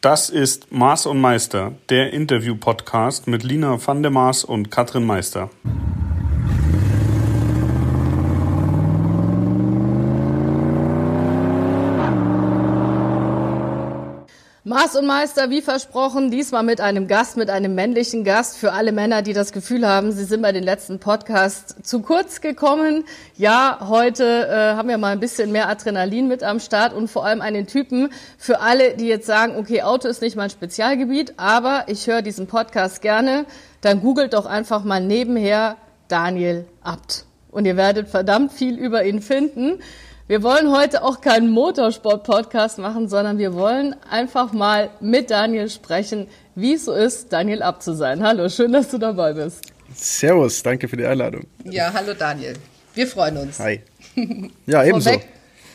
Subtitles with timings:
[0.00, 5.50] Das ist Maß und Meister, der Interview-Podcast mit Lina van der Maas und Katrin Meister.
[14.70, 18.92] Maß und Meister, wie versprochen, diesmal mit einem Gast, mit einem männlichen Gast für alle
[18.92, 23.02] Männer, die das Gefühl haben, sie sind bei den letzten Podcasts zu kurz gekommen.
[23.36, 27.26] Ja, heute äh, haben wir mal ein bisschen mehr Adrenalin mit am Start und vor
[27.26, 31.86] allem einen Typen für alle, die jetzt sagen, okay, Auto ist nicht mein Spezialgebiet, aber
[31.88, 33.46] ich höre diesen Podcast gerne,
[33.80, 37.24] dann googelt doch einfach mal nebenher Daniel Abt.
[37.50, 39.80] Und ihr werdet verdammt viel über ihn finden.
[40.30, 46.28] Wir wollen heute auch keinen Motorsport-Podcast machen, sondern wir wollen einfach mal mit Daniel sprechen,
[46.54, 48.22] wie es so ist, Daniel ab zu sein.
[48.22, 49.72] Hallo, schön, dass du dabei bist.
[49.92, 51.48] Servus, danke für die Einladung.
[51.64, 52.52] Ja, hallo Daniel.
[52.94, 53.58] Wir freuen uns.
[53.58, 53.80] Hi.
[54.66, 55.10] Ja, ebenso.
[55.10, 55.26] Vorweg,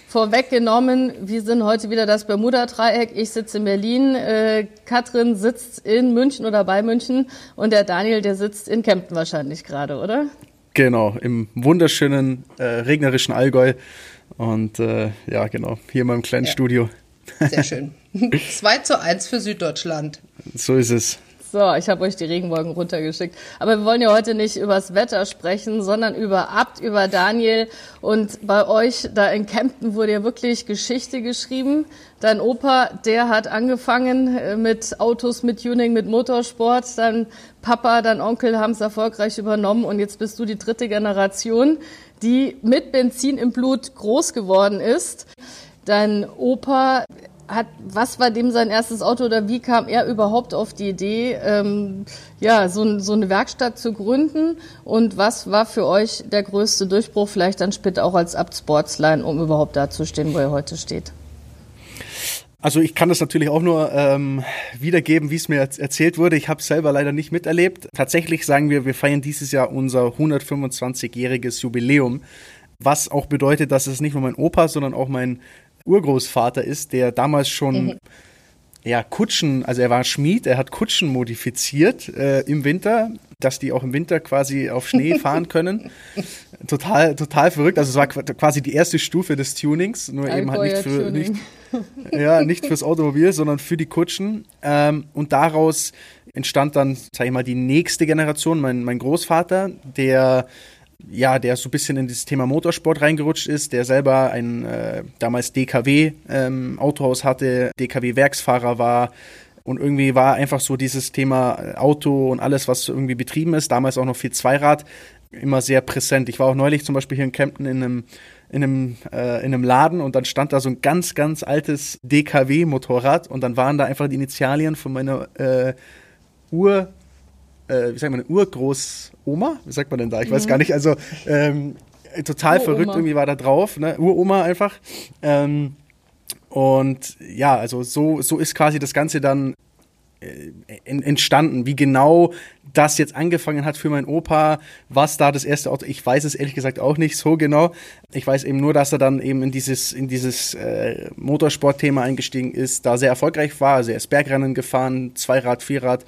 [0.08, 3.12] vorweggenommen, wir sind heute wieder das Bermuda-Dreieck.
[3.14, 8.22] Ich sitze in Berlin, äh, Katrin sitzt in München oder bei München und der Daniel,
[8.22, 10.28] der sitzt in Kempten wahrscheinlich gerade, oder?
[10.76, 13.74] Genau, im wunderschönen, äh, regnerischen Allgäu.
[14.38, 16.52] Und äh, ja, genau, hier in meinem kleinen ja.
[16.52, 16.90] Studio.
[17.40, 17.92] Sehr schön.
[18.32, 20.22] 2 zu 1 für Süddeutschland.
[20.54, 21.20] So ist es.
[21.56, 23.34] So, ich habe euch die Regenwolken runtergeschickt.
[23.60, 27.70] Aber wir wollen ja heute nicht übers Wetter sprechen, sondern über Abt, über Daniel.
[28.02, 31.86] Und bei euch da in Kempten wurde ja wirklich Geschichte geschrieben.
[32.20, 36.98] Dein Opa, der hat angefangen äh, mit Autos, mit Tuning, mit Motorsport.
[36.98, 37.26] Dein
[37.62, 39.86] Papa, dein Onkel haben es erfolgreich übernommen.
[39.86, 41.78] Und jetzt bist du die dritte Generation
[42.22, 45.28] die mit Benzin im Blut groß geworden ist.
[45.84, 47.06] Dein Opa
[47.48, 51.34] hat, was war dem sein erstes Auto oder wie kam er überhaupt auf die Idee,
[51.34, 52.06] ähm,
[52.40, 54.58] ja, so, so eine Werkstatt zu gründen?
[54.84, 59.24] Und was war für euch der größte Durchbruch, vielleicht dann später auch als Abt Sportsline,
[59.24, 61.12] um überhaupt da zu stehen, wo er heute steht?
[62.66, 64.44] Also ich kann das natürlich auch nur ähm,
[64.80, 66.36] wiedergeben, wie es mir erzählt wurde.
[66.36, 67.88] Ich habe es selber leider nicht miterlebt.
[67.94, 72.24] Tatsächlich sagen wir, wir feiern dieses Jahr unser 125-jähriges Jubiläum,
[72.80, 75.42] was auch bedeutet, dass es nicht nur mein Opa, sondern auch mein
[75.86, 78.00] Urgroßvater ist, der damals schon mhm
[78.86, 83.10] ja, Kutschen, also er war Schmied, er hat Kutschen modifiziert äh, im Winter,
[83.40, 85.90] dass die auch im Winter quasi auf Schnee fahren können.
[86.68, 87.80] total, total verrückt.
[87.80, 91.34] Also es war quasi die erste Stufe des Tunings, nur eben halt nicht für nicht,
[92.12, 94.46] ja, nicht fürs Automobil, sondern für die Kutschen.
[94.62, 95.92] Ähm, und daraus
[96.36, 100.46] entstand dann, sag ich mal, die nächste Generation, mein, mein Großvater, der
[101.10, 105.04] ja, der so ein bisschen in das Thema Motorsport reingerutscht ist, der selber ein äh,
[105.20, 109.12] damals DKW-Autohaus ähm, hatte, DKW-Werksfahrer war
[109.64, 113.98] und irgendwie war einfach so dieses Thema Auto und alles, was irgendwie betrieben ist, damals
[113.98, 114.86] auch noch viel Zweirad,
[115.32, 116.30] immer sehr präsent.
[116.30, 118.04] Ich war auch neulich zum Beispiel hier in Kempten in einem
[118.50, 122.00] in einem, äh, in einem Laden und dann stand da so ein ganz, ganz altes
[122.04, 125.74] DKW-Motorrad und dann waren da einfach die Initialien von meiner äh,
[126.52, 126.94] Ur,
[127.68, 130.22] äh, wie sagt man, Urgroßoma, wie sagt man denn da?
[130.22, 130.34] Ich mhm.
[130.34, 130.74] weiß gar nicht.
[130.74, 130.96] Also
[131.26, 131.76] ähm,
[132.24, 132.66] total Uroma.
[132.66, 133.98] verrückt irgendwie war da drauf, ne?
[133.98, 134.76] Uroma einfach.
[135.22, 135.76] Ähm,
[136.50, 139.56] und ja, also so, so ist quasi das Ganze dann
[140.22, 140.52] äh,
[140.86, 141.66] entstanden.
[141.66, 142.34] Wie genau
[142.74, 144.60] das jetzt angefangen hat für meinen Opa,
[144.90, 147.74] was da das erste Auto, ich weiß es ehrlich gesagt auch nicht so genau.
[148.14, 152.52] Ich weiß eben nur, dass er dann eben in dieses, in dieses äh, Motorsportthema eingestiegen
[152.54, 153.76] ist, da sehr erfolgreich war.
[153.76, 156.06] Also er ist Bergrennen gefahren, Zweirad, Vierrad,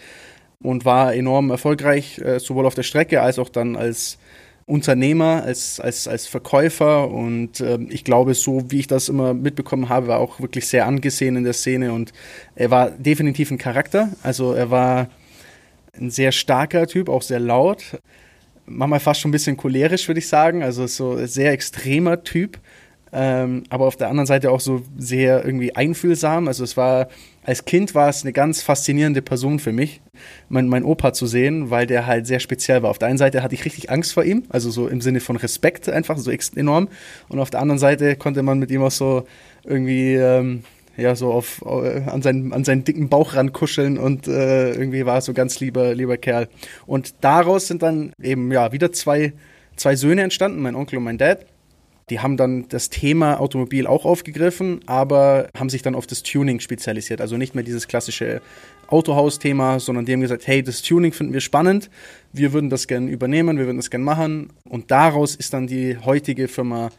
[0.64, 4.18] und war enorm erfolgreich, äh, sowohl auf der Strecke als auch dann als
[4.66, 9.88] Unternehmer, als, als, als Verkäufer und äh, ich glaube, so wie ich das immer mitbekommen
[9.88, 12.12] habe, war auch wirklich sehr angesehen in der Szene und
[12.56, 14.10] er war definitiv ein Charakter.
[14.24, 15.08] Also er war
[15.98, 17.98] ein sehr starker Typ, auch sehr laut,
[18.66, 20.64] manchmal fast schon ein bisschen cholerisch, würde ich sagen.
[20.64, 22.60] Also so ein sehr extremer Typ,
[23.14, 26.48] ähm, aber auf der anderen Seite auch so sehr irgendwie einfühlsam.
[26.48, 27.08] Also es war
[27.48, 30.02] als Kind war es eine ganz faszinierende Person für mich,
[30.50, 32.90] mein, mein Opa zu sehen, weil der halt sehr speziell war.
[32.90, 35.38] Auf der einen Seite hatte ich richtig Angst vor ihm, also so im Sinne von
[35.38, 36.90] Respekt einfach, so enorm.
[37.30, 39.24] Und auf der anderen Seite konnte man mit ihm auch so
[39.64, 40.64] irgendwie, ähm,
[40.98, 45.20] ja, so auf, äh, an, seinen, an seinen dicken Bauch rankuscheln und äh, irgendwie war
[45.20, 46.50] es so ganz lieber, lieber Kerl.
[46.86, 49.32] Und daraus sind dann eben, ja, wieder zwei,
[49.78, 51.46] zwei Söhne entstanden, mein Onkel und mein Dad.
[52.10, 56.62] Die haben dann das Thema Automobil auch aufgegriffen, aber haben sich dann auf das Tuning
[56.62, 57.20] spezialisiert.
[57.20, 58.42] Also nicht mehr dieses klassische
[58.88, 61.90] Autohaus-Thema, sondern die haben gesagt, hey, das Tuning finden wir spannend,
[62.32, 64.54] wir würden das gerne übernehmen, wir würden das gerne machen.
[64.64, 66.92] Und daraus ist dann die heutige Firma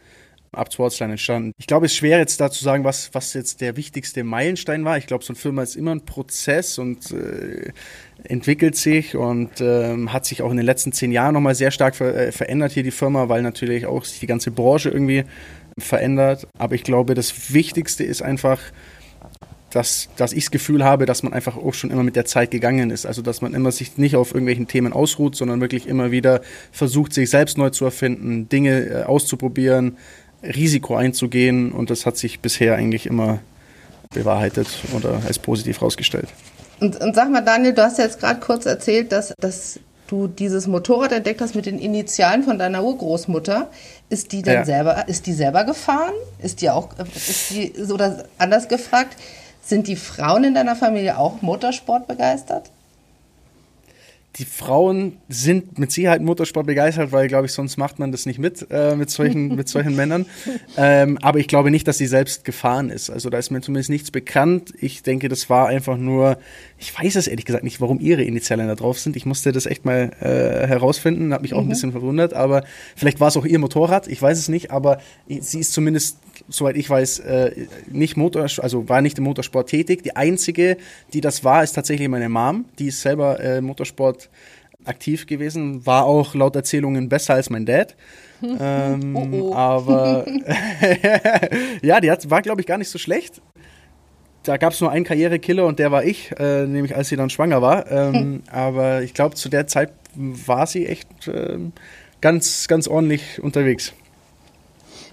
[0.51, 1.53] Up Sportsline entstanden.
[1.57, 4.83] Ich glaube, es ist schwer jetzt da zu sagen, was, was jetzt der wichtigste Meilenstein
[4.83, 4.97] war.
[4.97, 7.71] Ich glaube, so eine Firma ist immer ein Prozess und äh,
[8.23, 11.95] entwickelt sich und ähm, hat sich auch in den letzten zehn Jahren nochmal sehr stark
[11.95, 15.23] ver äh, verändert hier die Firma, weil natürlich auch sich die ganze Branche irgendwie
[15.77, 16.47] verändert.
[16.57, 18.59] Aber ich glaube, das Wichtigste ist einfach,
[19.71, 22.51] dass, dass ich das Gefühl habe, dass man einfach auch schon immer mit der Zeit
[22.51, 23.05] gegangen ist.
[23.05, 26.41] Also dass man immer sich nicht auf irgendwelchen Themen ausruht, sondern wirklich immer wieder
[26.71, 29.97] versucht, sich selbst neu zu erfinden, Dinge äh, auszuprobieren,
[30.43, 33.39] Risiko einzugehen und das hat sich bisher eigentlich immer
[34.13, 36.29] bewahrheitet oder als positiv herausgestellt.
[36.79, 40.27] Und, und sag mal, Daniel, du hast ja jetzt gerade kurz erzählt, dass, dass du
[40.27, 43.69] dieses Motorrad entdeckt hast mit den Initialen von deiner Urgroßmutter.
[44.09, 44.65] Ist die denn ja.
[44.65, 46.13] selber, ist die selber gefahren?
[46.41, 49.15] Ist die auch, ist die, oder anders gefragt,
[49.61, 52.71] sind die Frauen in deiner Familie auch Motorsport begeistert?
[54.35, 58.37] Die Frauen sind mit Sicherheit Motorsport begeistert, weil, glaube ich, sonst macht man das nicht
[58.39, 60.25] mit, äh, mit, solchen, mit solchen Männern.
[60.77, 63.09] Ähm, aber ich glaube nicht, dass sie selbst gefahren ist.
[63.09, 64.73] Also da ist mir zumindest nichts bekannt.
[64.79, 66.37] Ich denke, das war einfach nur,
[66.77, 69.15] ich weiß es ehrlich gesagt nicht, warum ihre Initialen da drauf sind.
[69.15, 71.67] Ich musste das echt mal äh, herausfinden, hat mich auch mhm.
[71.67, 72.63] ein bisschen verwundert, aber
[72.95, 76.17] vielleicht war es auch ihr Motorrad, ich weiß es nicht, aber sie ist zumindest
[76.47, 80.03] soweit ich weiß, äh, nicht Motor, also war nicht im Motorsport tätig.
[80.03, 80.77] Die einzige,
[81.13, 82.65] die das war, ist tatsächlich meine Mom.
[82.77, 83.61] Die ist selber äh,
[84.19, 84.29] Motorsport
[84.85, 87.95] aktiv gewesen, war auch laut Erzählungen besser als mein Dad.
[88.59, 89.53] ähm, oh oh.
[89.53, 90.25] Aber
[91.81, 93.41] ja, die hat, war, glaube ich, gar nicht so schlecht.
[94.43, 97.29] Da gab es nur einen Karrierekiller und der war ich, äh, nämlich als sie dann
[97.29, 97.91] schwanger war.
[97.91, 101.73] Ähm, aber ich glaube, zu der Zeit war sie echt ähm,
[102.21, 103.93] ganz, ganz ordentlich unterwegs.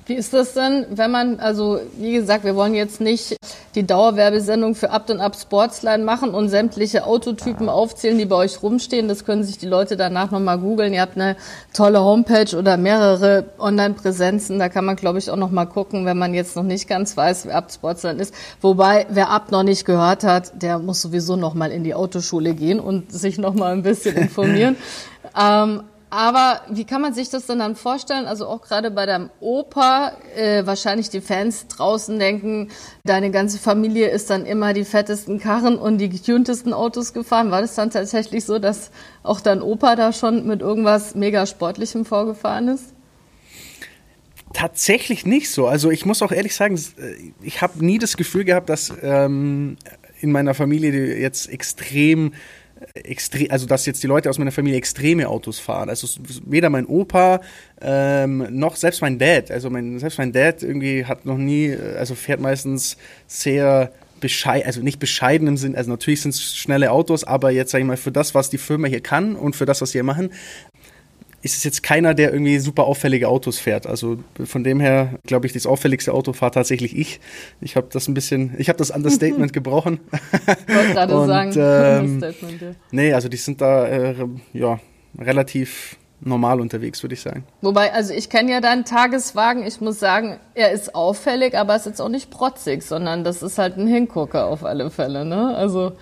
[0.07, 3.37] Wie ist das denn, wenn man, also wie gesagt, wir wollen jetzt nicht
[3.75, 8.63] die Dauerwerbesendung für Up and Up Sportsline machen und sämtliche Autotypen aufzählen, die bei euch
[8.63, 9.09] rumstehen.
[9.09, 10.95] Das können sich die Leute danach nochmal googeln.
[10.95, 11.37] Ihr habt eine
[11.73, 14.61] tolle Homepage oder mehrere Online-Präsenzen.
[14.61, 17.47] Da kann man, glaube ich, auch nochmal gucken, wenn man jetzt noch nicht ganz weiß,
[17.47, 18.33] wer Up Sportsline ist.
[18.61, 22.79] Wobei, wer Up noch nicht gehört hat, der muss sowieso nochmal in die Autoschule gehen
[22.79, 24.77] und sich nochmal ein bisschen informieren.
[25.37, 28.27] ähm, aber wie kann man sich das denn dann vorstellen?
[28.27, 32.69] Also auch gerade bei deinem Opa, äh, wahrscheinlich die Fans draußen denken,
[33.05, 37.51] deine ganze Familie ist dann immer die fettesten Karren und die getuntesten Autos gefahren.
[37.51, 38.93] War das dann tatsächlich so, dass
[39.25, 42.95] auch dein Opa da schon mit irgendwas mega Sportlichem vorgefahren ist?
[44.53, 45.67] Tatsächlich nicht so.
[45.67, 49.77] Also ich muss auch ehrlich sagen, äh, ich habe nie das Gefühl gehabt, dass ähm,
[50.21, 52.33] in meiner Familie jetzt extrem
[52.95, 55.89] extrem, also dass jetzt die Leute aus meiner Familie extreme Autos fahren.
[55.89, 56.09] Also
[56.45, 57.41] weder mein Opa
[57.81, 59.51] ähm, noch selbst mein Dad.
[59.51, 62.97] Also mein, selbst mein Dad irgendwie hat noch nie, also fährt meistens
[63.27, 67.71] sehr bescheiden, also nicht bescheiden im Sinn, also natürlich sind es schnelle Autos, aber jetzt
[67.71, 69.99] sage ich mal für das, was die Firma hier kann und für das, was sie
[69.99, 70.31] hier machen,
[71.47, 73.87] ist es jetzt keiner, der irgendwie super auffällige Autos fährt.
[73.87, 77.21] Also von dem her glaube ich, das auffälligste Auto fahre tatsächlich ich.
[77.61, 80.01] Ich habe das ein bisschen, ich habe das Understatement gebrochen.
[80.13, 82.21] Ich wollte gerade sagen, ähm.
[82.21, 82.75] Ja.
[82.91, 84.15] Nee, also die sind da äh,
[84.53, 84.81] ja
[85.17, 87.45] relativ normal unterwegs, würde ich sagen.
[87.61, 89.65] Wobei, also ich kenne ja deinen Tageswagen.
[89.65, 93.43] Ich muss sagen, er ist auffällig, aber es ist jetzt auch nicht protzig, sondern das
[93.43, 95.25] ist halt ein Hingucker auf alle Fälle.
[95.25, 95.55] Ne?
[95.55, 95.93] Also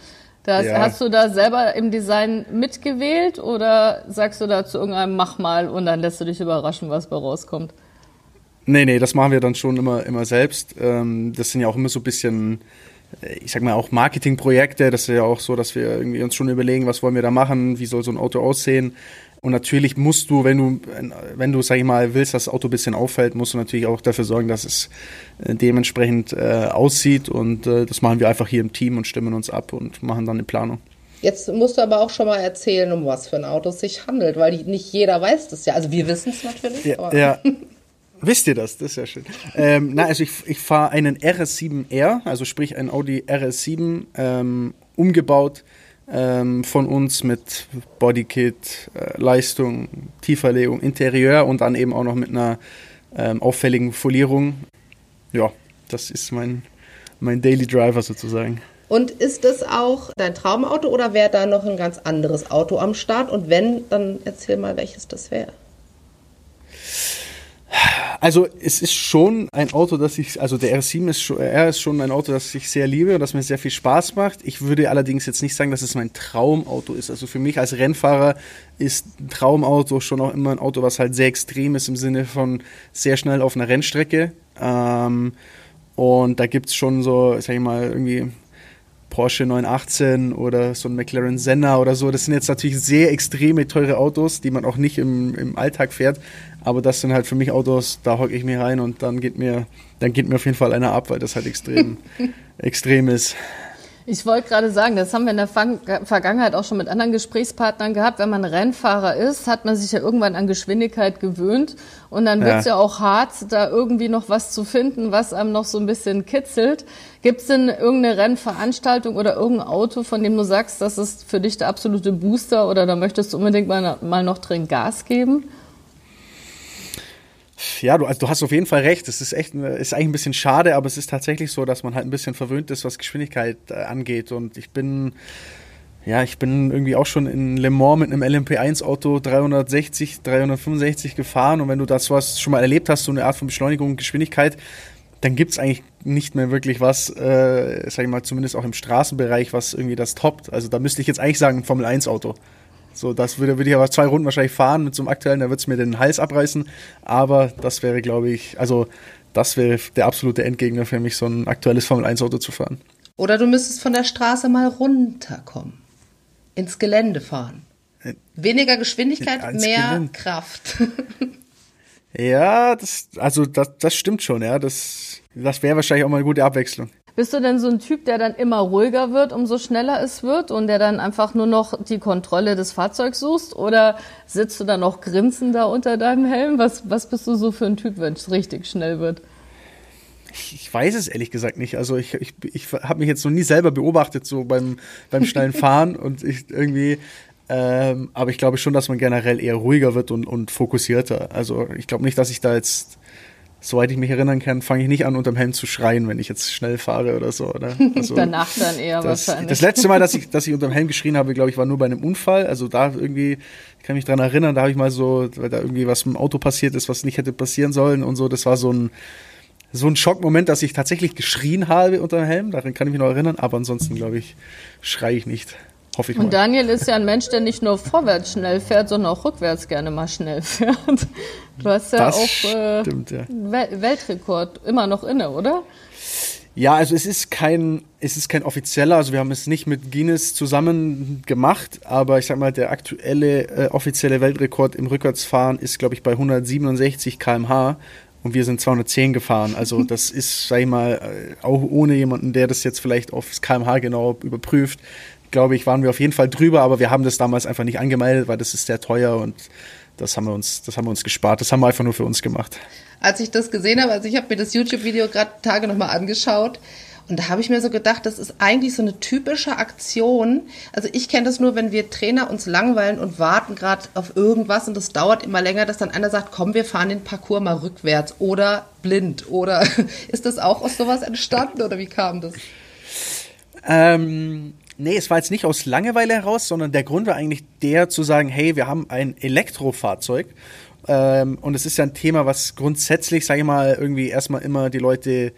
[0.44, 0.78] das, ja.
[0.78, 5.68] Hast du da selber im Design mitgewählt oder sagst du da zu irgendeinem Mach mal
[5.68, 7.72] und dann lässt du dich überraschen, was bei rauskommt?
[8.66, 10.74] Nee, nee, das machen wir dann schon immer, immer selbst.
[10.78, 12.60] Ähm, das sind ja auch immer so ein bisschen,
[13.22, 14.90] äh, ich sag mal, auch Marketingprojekte.
[14.90, 17.30] Das ist ja auch so, dass wir irgendwie uns schon überlegen, was wollen wir da
[17.30, 18.96] machen, wie soll so ein Auto aussehen.
[19.44, 20.80] Und natürlich musst du, wenn du,
[21.36, 23.84] wenn du, sag ich mal, willst, dass das Auto ein bisschen auffällt, musst du natürlich
[23.84, 24.88] auch dafür sorgen, dass es
[25.44, 27.28] äh, dementsprechend äh, aussieht.
[27.28, 30.24] Und äh, das machen wir einfach hier im Team und stimmen uns ab und machen
[30.24, 30.78] dann eine Planung.
[31.20, 34.06] Jetzt musst du aber auch schon mal erzählen, um was für ein Auto es sich
[34.06, 35.74] handelt, weil nicht jeder weiß das ja.
[35.74, 36.82] Also wir wissen es natürlich.
[36.86, 37.38] Ja, ja.
[38.22, 38.78] Wisst ihr das?
[38.78, 39.26] Das ist ja schön.
[39.54, 45.64] Ähm, na, also ich, ich fahre einen RS7R, also sprich ein Audi RS7 ähm, umgebaut
[46.10, 47.66] ähm, von uns mit
[47.98, 49.88] Bodykit, äh, Leistung,
[50.20, 52.58] Tieferlegung, Interieur und dann eben auch noch mit einer
[53.16, 54.54] ähm, auffälligen Folierung.
[55.32, 55.52] Ja,
[55.88, 56.62] das ist mein,
[57.20, 58.60] mein Daily Driver sozusagen.
[58.88, 62.94] Und ist das auch dein Traumauto oder wäre da noch ein ganz anderes Auto am
[62.94, 63.30] Start?
[63.30, 65.52] Und wenn, dann erzähl mal, welches das wäre.
[68.24, 71.78] Also es ist schon ein Auto, das ich, also der R7 ist schon, er ist
[71.78, 74.38] schon ein Auto, das ich sehr liebe und das mir sehr viel Spaß macht.
[74.44, 77.10] Ich würde allerdings jetzt nicht sagen, dass es mein Traumauto ist.
[77.10, 78.36] Also für mich als Rennfahrer
[78.78, 82.24] ist ein Traumauto schon auch immer ein Auto, was halt sehr extrem ist im Sinne
[82.24, 82.62] von
[82.94, 84.32] sehr schnell auf einer Rennstrecke.
[84.58, 85.34] Ähm,
[85.94, 88.30] und da gibt es schon so, sag ich mal, irgendwie
[89.14, 92.10] Porsche 918 oder so ein McLaren Senna oder so.
[92.10, 95.92] Das sind jetzt natürlich sehr extreme teure Autos, die man auch nicht im, im Alltag
[95.92, 96.18] fährt.
[96.64, 99.38] Aber das sind halt für mich Autos, da hocke ich mir rein und dann geht
[99.38, 99.66] mir,
[100.00, 101.98] dann geht mir auf jeden Fall einer ab, weil das halt extrem,
[102.58, 103.36] extrem ist.
[104.06, 107.94] Ich wollte gerade sagen, das haben wir in der Vergangenheit auch schon mit anderen Gesprächspartnern
[107.94, 108.18] gehabt.
[108.18, 111.76] Wenn man Rennfahrer ist, hat man sich ja irgendwann an Geschwindigkeit gewöhnt.
[112.14, 112.76] Und dann wird es ja.
[112.76, 116.24] ja auch hart, da irgendwie noch was zu finden, was einem noch so ein bisschen
[116.24, 116.84] kitzelt.
[117.22, 121.40] Gibt es denn irgendeine Rennveranstaltung oder irgendein Auto, von dem du sagst, das ist für
[121.40, 125.48] dich der absolute Booster oder da möchtest du unbedingt mal, mal noch drin Gas geben?
[127.80, 129.08] Ja, du, also du hast auf jeden Fall recht.
[129.08, 131.96] Es ist echt, ist eigentlich ein bisschen schade, aber es ist tatsächlich so, dass man
[131.96, 134.30] halt ein bisschen verwöhnt ist, was Geschwindigkeit äh, angeht.
[134.30, 135.14] Und ich bin,
[136.06, 141.60] ja, ich bin irgendwie auch schon in Le Mans mit einem LMP1-Auto 360, 365 gefahren.
[141.60, 143.96] Und wenn du das was schon mal erlebt hast, so eine Art von Beschleunigung und
[143.96, 144.58] Geschwindigkeit,
[145.22, 148.74] dann gibt es eigentlich nicht mehr wirklich was, äh, sag ich mal, zumindest auch im
[148.74, 150.52] Straßenbereich, was irgendwie das toppt.
[150.52, 152.34] Also da müsste ich jetzt eigentlich sagen, ein Formel-1-Auto.
[152.92, 155.46] So, das würde, würde ich aber zwei Runden wahrscheinlich fahren mit so einem aktuellen, da
[155.46, 156.68] würde es mir den Hals abreißen.
[157.02, 158.86] Aber das wäre, glaube ich, also
[159.32, 162.78] das wäre der absolute Endgegner für mich, so ein aktuelles Formel-1-Auto zu fahren.
[163.16, 165.83] Oder du müsstest von der Straße mal runterkommen.
[166.54, 167.66] Ins Gelände fahren.
[168.34, 170.12] Weniger Geschwindigkeit, ja, mehr Gelände.
[170.12, 170.76] Kraft.
[172.16, 174.58] ja, das, also das, das stimmt schon, ja.
[174.58, 176.90] Das, das wäre wahrscheinlich auch mal eine gute Abwechslung.
[177.16, 180.50] Bist du denn so ein Typ, der dann immer ruhiger wird, umso schneller es wird
[180.50, 183.54] und der dann einfach nur noch die Kontrolle des Fahrzeugs suchst?
[183.54, 183.96] Oder
[184.26, 186.58] sitzt du dann noch grinsender unter deinem Helm?
[186.58, 189.22] Was, was bist du so für ein Typ, wenn es richtig schnell wird?
[190.34, 191.76] Ich, ich weiß es ehrlich gesagt nicht.
[191.76, 194.76] Also ich, ich, ich habe mich jetzt noch nie selber beobachtet, so beim,
[195.10, 196.98] beim schnellen Fahren und ich irgendwie,
[197.48, 201.32] ähm, aber ich glaube schon, dass man generell eher ruhiger wird und, und fokussierter.
[201.32, 202.98] Also ich glaube nicht, dass ich da jetzt
[203.64, 206.28] soweit ich mich erinnern kann, fange ich nicht an, unterm Helm zu schreien, wenn ich
[206.28, 207.52] jetzt schnell fahre oder so.
[207.52, 207.74] Oder?
[207.96, 209.48] Also, Danach dann eher das, wahrscheinlich.
[209.48, 211.78] Das letzte Mal, dass ich, dass ich unterm Helm geschrien habe, glaube ich, war nur
[211.78, 212.46] bei einem Unfall.
[212.46, 213.38] Also da irgendwie,
[213.78, 216.14] ich kann mich dran erinnern, da habe ich mal so, weil da irgendwie was mit
[216.14, 218.28] dem Auto passiert ist, was nicht hätte passieren sollen und so.
[218.28, 218.90] Das war so ein,
[219.74, 222.52] so ein Schockmoment, dass ich tatsächlich geschrien habe unterm Helm.
[222.52, 223.36] Daran kann ich mich noch erinnern.
[223.38, 224.36] Aber ansonsten, glaube ich,
[224.80, 225.56] schreie ich nicht.
[225.98, 229.10] Hoffe ich Und Daniel ist ja ein Mensch, der nicht nur vorwärts schnell fährt, sondern
[229.10, 230.78] auch rückwärts gerne mal schnell fährt.
[231.58, 233.26] Du hast ja das auch äh, stimmt, ja.
[233.28, 235.64] Weltrekord immer noch inne, oder?
[236.56, 239.90] Ja, also es ist kein, es ist kein offizieller, also wir haben es nicht mit
[239.90, 245.80] Guinness zusammen gemacht, aber ich sag mal, der aktuelle äh, offizielle Weltrekord im Rückwärtsfahren ist,
[245.80, 247.76] glaube ich, bei 167 km/h
[248.24, 249.54] und wir sind 210 gefahren.
[249.54, 253.40] Also das ist, sag ich mal, äh, auch ohne jemanden, der das jetzt vielleicht aufs
[253.40, 254.80] kmh genau überprüft,
[255.30, 257.78] glaube ich, waren wir auf jeden Fall drüber, aber wir haben das damals einfach nicht
[257.78, 259.34] angemeldet, weil das ist sehr teuer und
[259.96, 261.40] das haben wir uns, das haben wir uns gespart.
[261.40, 262.58] Das haben wir einfach nur für uns gemacht.
[263.00, 266.58] Als ich das gesehen habe, also ich habe mir das YouTube-Video gerade Tage nochmal angeschaut
[267.08, 270.42] und da habe ich mir so gedacht, das ist eigentlich so eine typische Aktion.
[270.72, 274.68] Also ich kenne das nur, wenn wir Trainer uns langweilen und warten gerade auf irgendwas
[274.68, 277.56] und das dauert immer länger, dass dann einer sagt, komm, wir fahren den Parcours mal
[277.56, 279.30] rückwärts oder blind.
[279.30, 279.66] Oder
[280.08, 282.34] ist das auch aus sowas entstanden oder wie kam das?
[283.66, 287.88] Ähm, Nee, es war jetzt nicht aus Langeweile heraus, sondern der Grund war eigentlich der
[287.88, 290.26] zu sagen, hey, wir haben ein Elektrofahrzeug.
[290.88, 294.70] Ähm, und es ist ja ein Thema, was grundsätzlich, sage ich mal, irgendwie erstmal immer
[294.70, 295.32] die Leute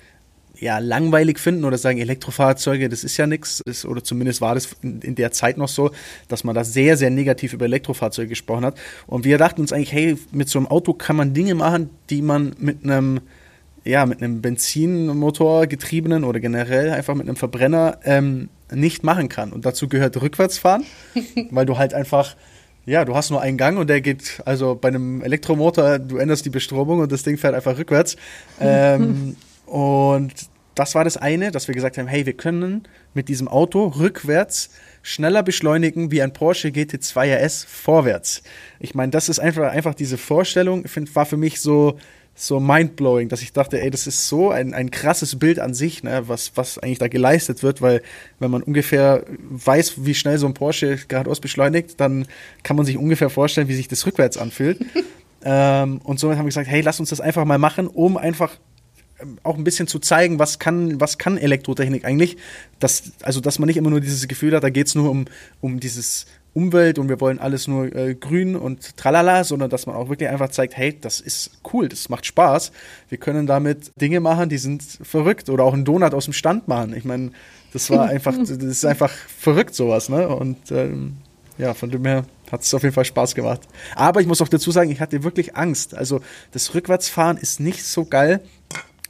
[0.59, 3.63] ja langweilig finden oder sagen, Elektrofahrzeuge, das ist ja nichts.
[3.85, 5.91] Oder zumindest war das in, in, der Zeit noch so,
[6.29, 8.79] dass man da sehr, sehr negativ über Elektrofahrzeuge gesprochen hat.
[9.07, 12.23] Und wir dachten uns eigentlich, hey, mit so einem Auto kann man Dinge machen, die
[12.23, 13.21] man mit einem
[13.87, 19.53] ja, mit einem Benzinmotor getriebenen oder generell einfach mit einem Verbrenner ähm, nicht machen kann.
[19.53, 20.85] Und dazu gehört Rückwärtsfahren,
[21.51, 22.35] weil du halt einfach,
[22.85, 26.45] ja, du hast nur einen Gang und der geht, also bei einem Elektromotor, du änderst
[26.45, 28.17] die Bestromung und das Ding fährt einfach rückwärts.
[28.61, 29.37] ähm,
[29.67, 30.33] und
[30.77, 34.71] das war das eine, dass wir gesagt haben, hey, wir können mit diesem Auto rückwärts
[35.03, 38.43] schneller beschleunigen wie ein Porsche GT2 RS vorwärts.
[38.79, 41.99] Ich meine, das ist einfach, einfach diese Vorstellung, find, war für mich so,
[42.35, 46.03] so mindblowing, dass ich dachte, ey, das ist so ein, ein krasses Bild an sich,
[46.03, 48.03] ne, was, was eigentlich da geleistet wird, weil
[48.39, 52.27] wenn man ungefähr weiß, wie schnell so ein Porsche geradeaus beschleunigt, dann
[52.63, 54.85] kann man sich ungefähr vorstellen, wie sich das rückwärts anfühlt.
[55.43, 58.59] ähm, und somit haben wir gesagt, hey, lass uns das einfach mal machen, um einfach
[59.43, 62.37] auch ein bisschen zu zeigen, was kann, was kann Elektrotechnik eigentlich.
[62.81, 65.27] Das, also, dass man nicht immer nur dieses Gefühl hat, da geht's nur um,
[65.61, 69.95] um dieses Umwelt und wir wollen alles nur äh, grün und tralala, sondern dass man
[69.95, 72.73] auch wirklich einfach zeigt, hey, das ist cool, das macht Spaß.
[73.11, 76.67] Wir können damit Dinge machen, die sind verrückt oder auch einen Donut aus dem Stand
[76.67, 76.95] machen.
[76.97, 77.33] Ich meine,
[77.75, 80.29] das war einfach, das ist einfach verrückt sowas, ne?
[80.29, 81.19] Und ähm,
[81.59, 83.61] ja, von dem her hat es auf jeden Fall Spaß gemacht.
[83.95, 85.95] Aber ich muss auch dazu sagen, ich hatte wirklich Angst.
[85.95, 86.21] Also
[86.53, 88.41] das Rückwärtsfahren ist nicht so geil,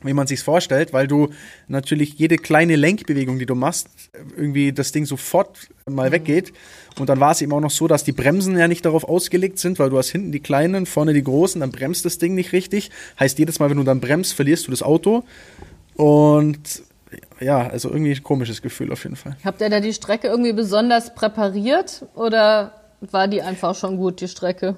[0.03, 1.31] wie man sich's vorstellt, weil du
[1.69, 3.89] natürlich jede kleine Lenkbewegung, die du machst,
[4.37, 6.13] irgendwie das Ding sofort mal mhm.
[6.13, 6.53] weggeht.
[6.99, 9.59] Und dann war es eben auch noch so, dass die Bremsen ja nicht darauf ausgelegt
[9.59, 12.53] sind, weil du hast hinten die kleinen, vorne die großen, dann bremst das Ding nicht
[12.53, 12.91] richtig.
[13.19, 15.25] Heißt, jedes Mal, wenn du dann bremst, verlierst du das Auto.
[15.95, 16.83] Und
[17.41, 19.37] ja, also irgendwie ein komisches Gefühl auf jeden Fall.
[19.45, 24.29] Habt ihr da die Strecke irgendwie besonders präpariert oder war die einfach schon gut, die
[24.29, 24.77] Strecke?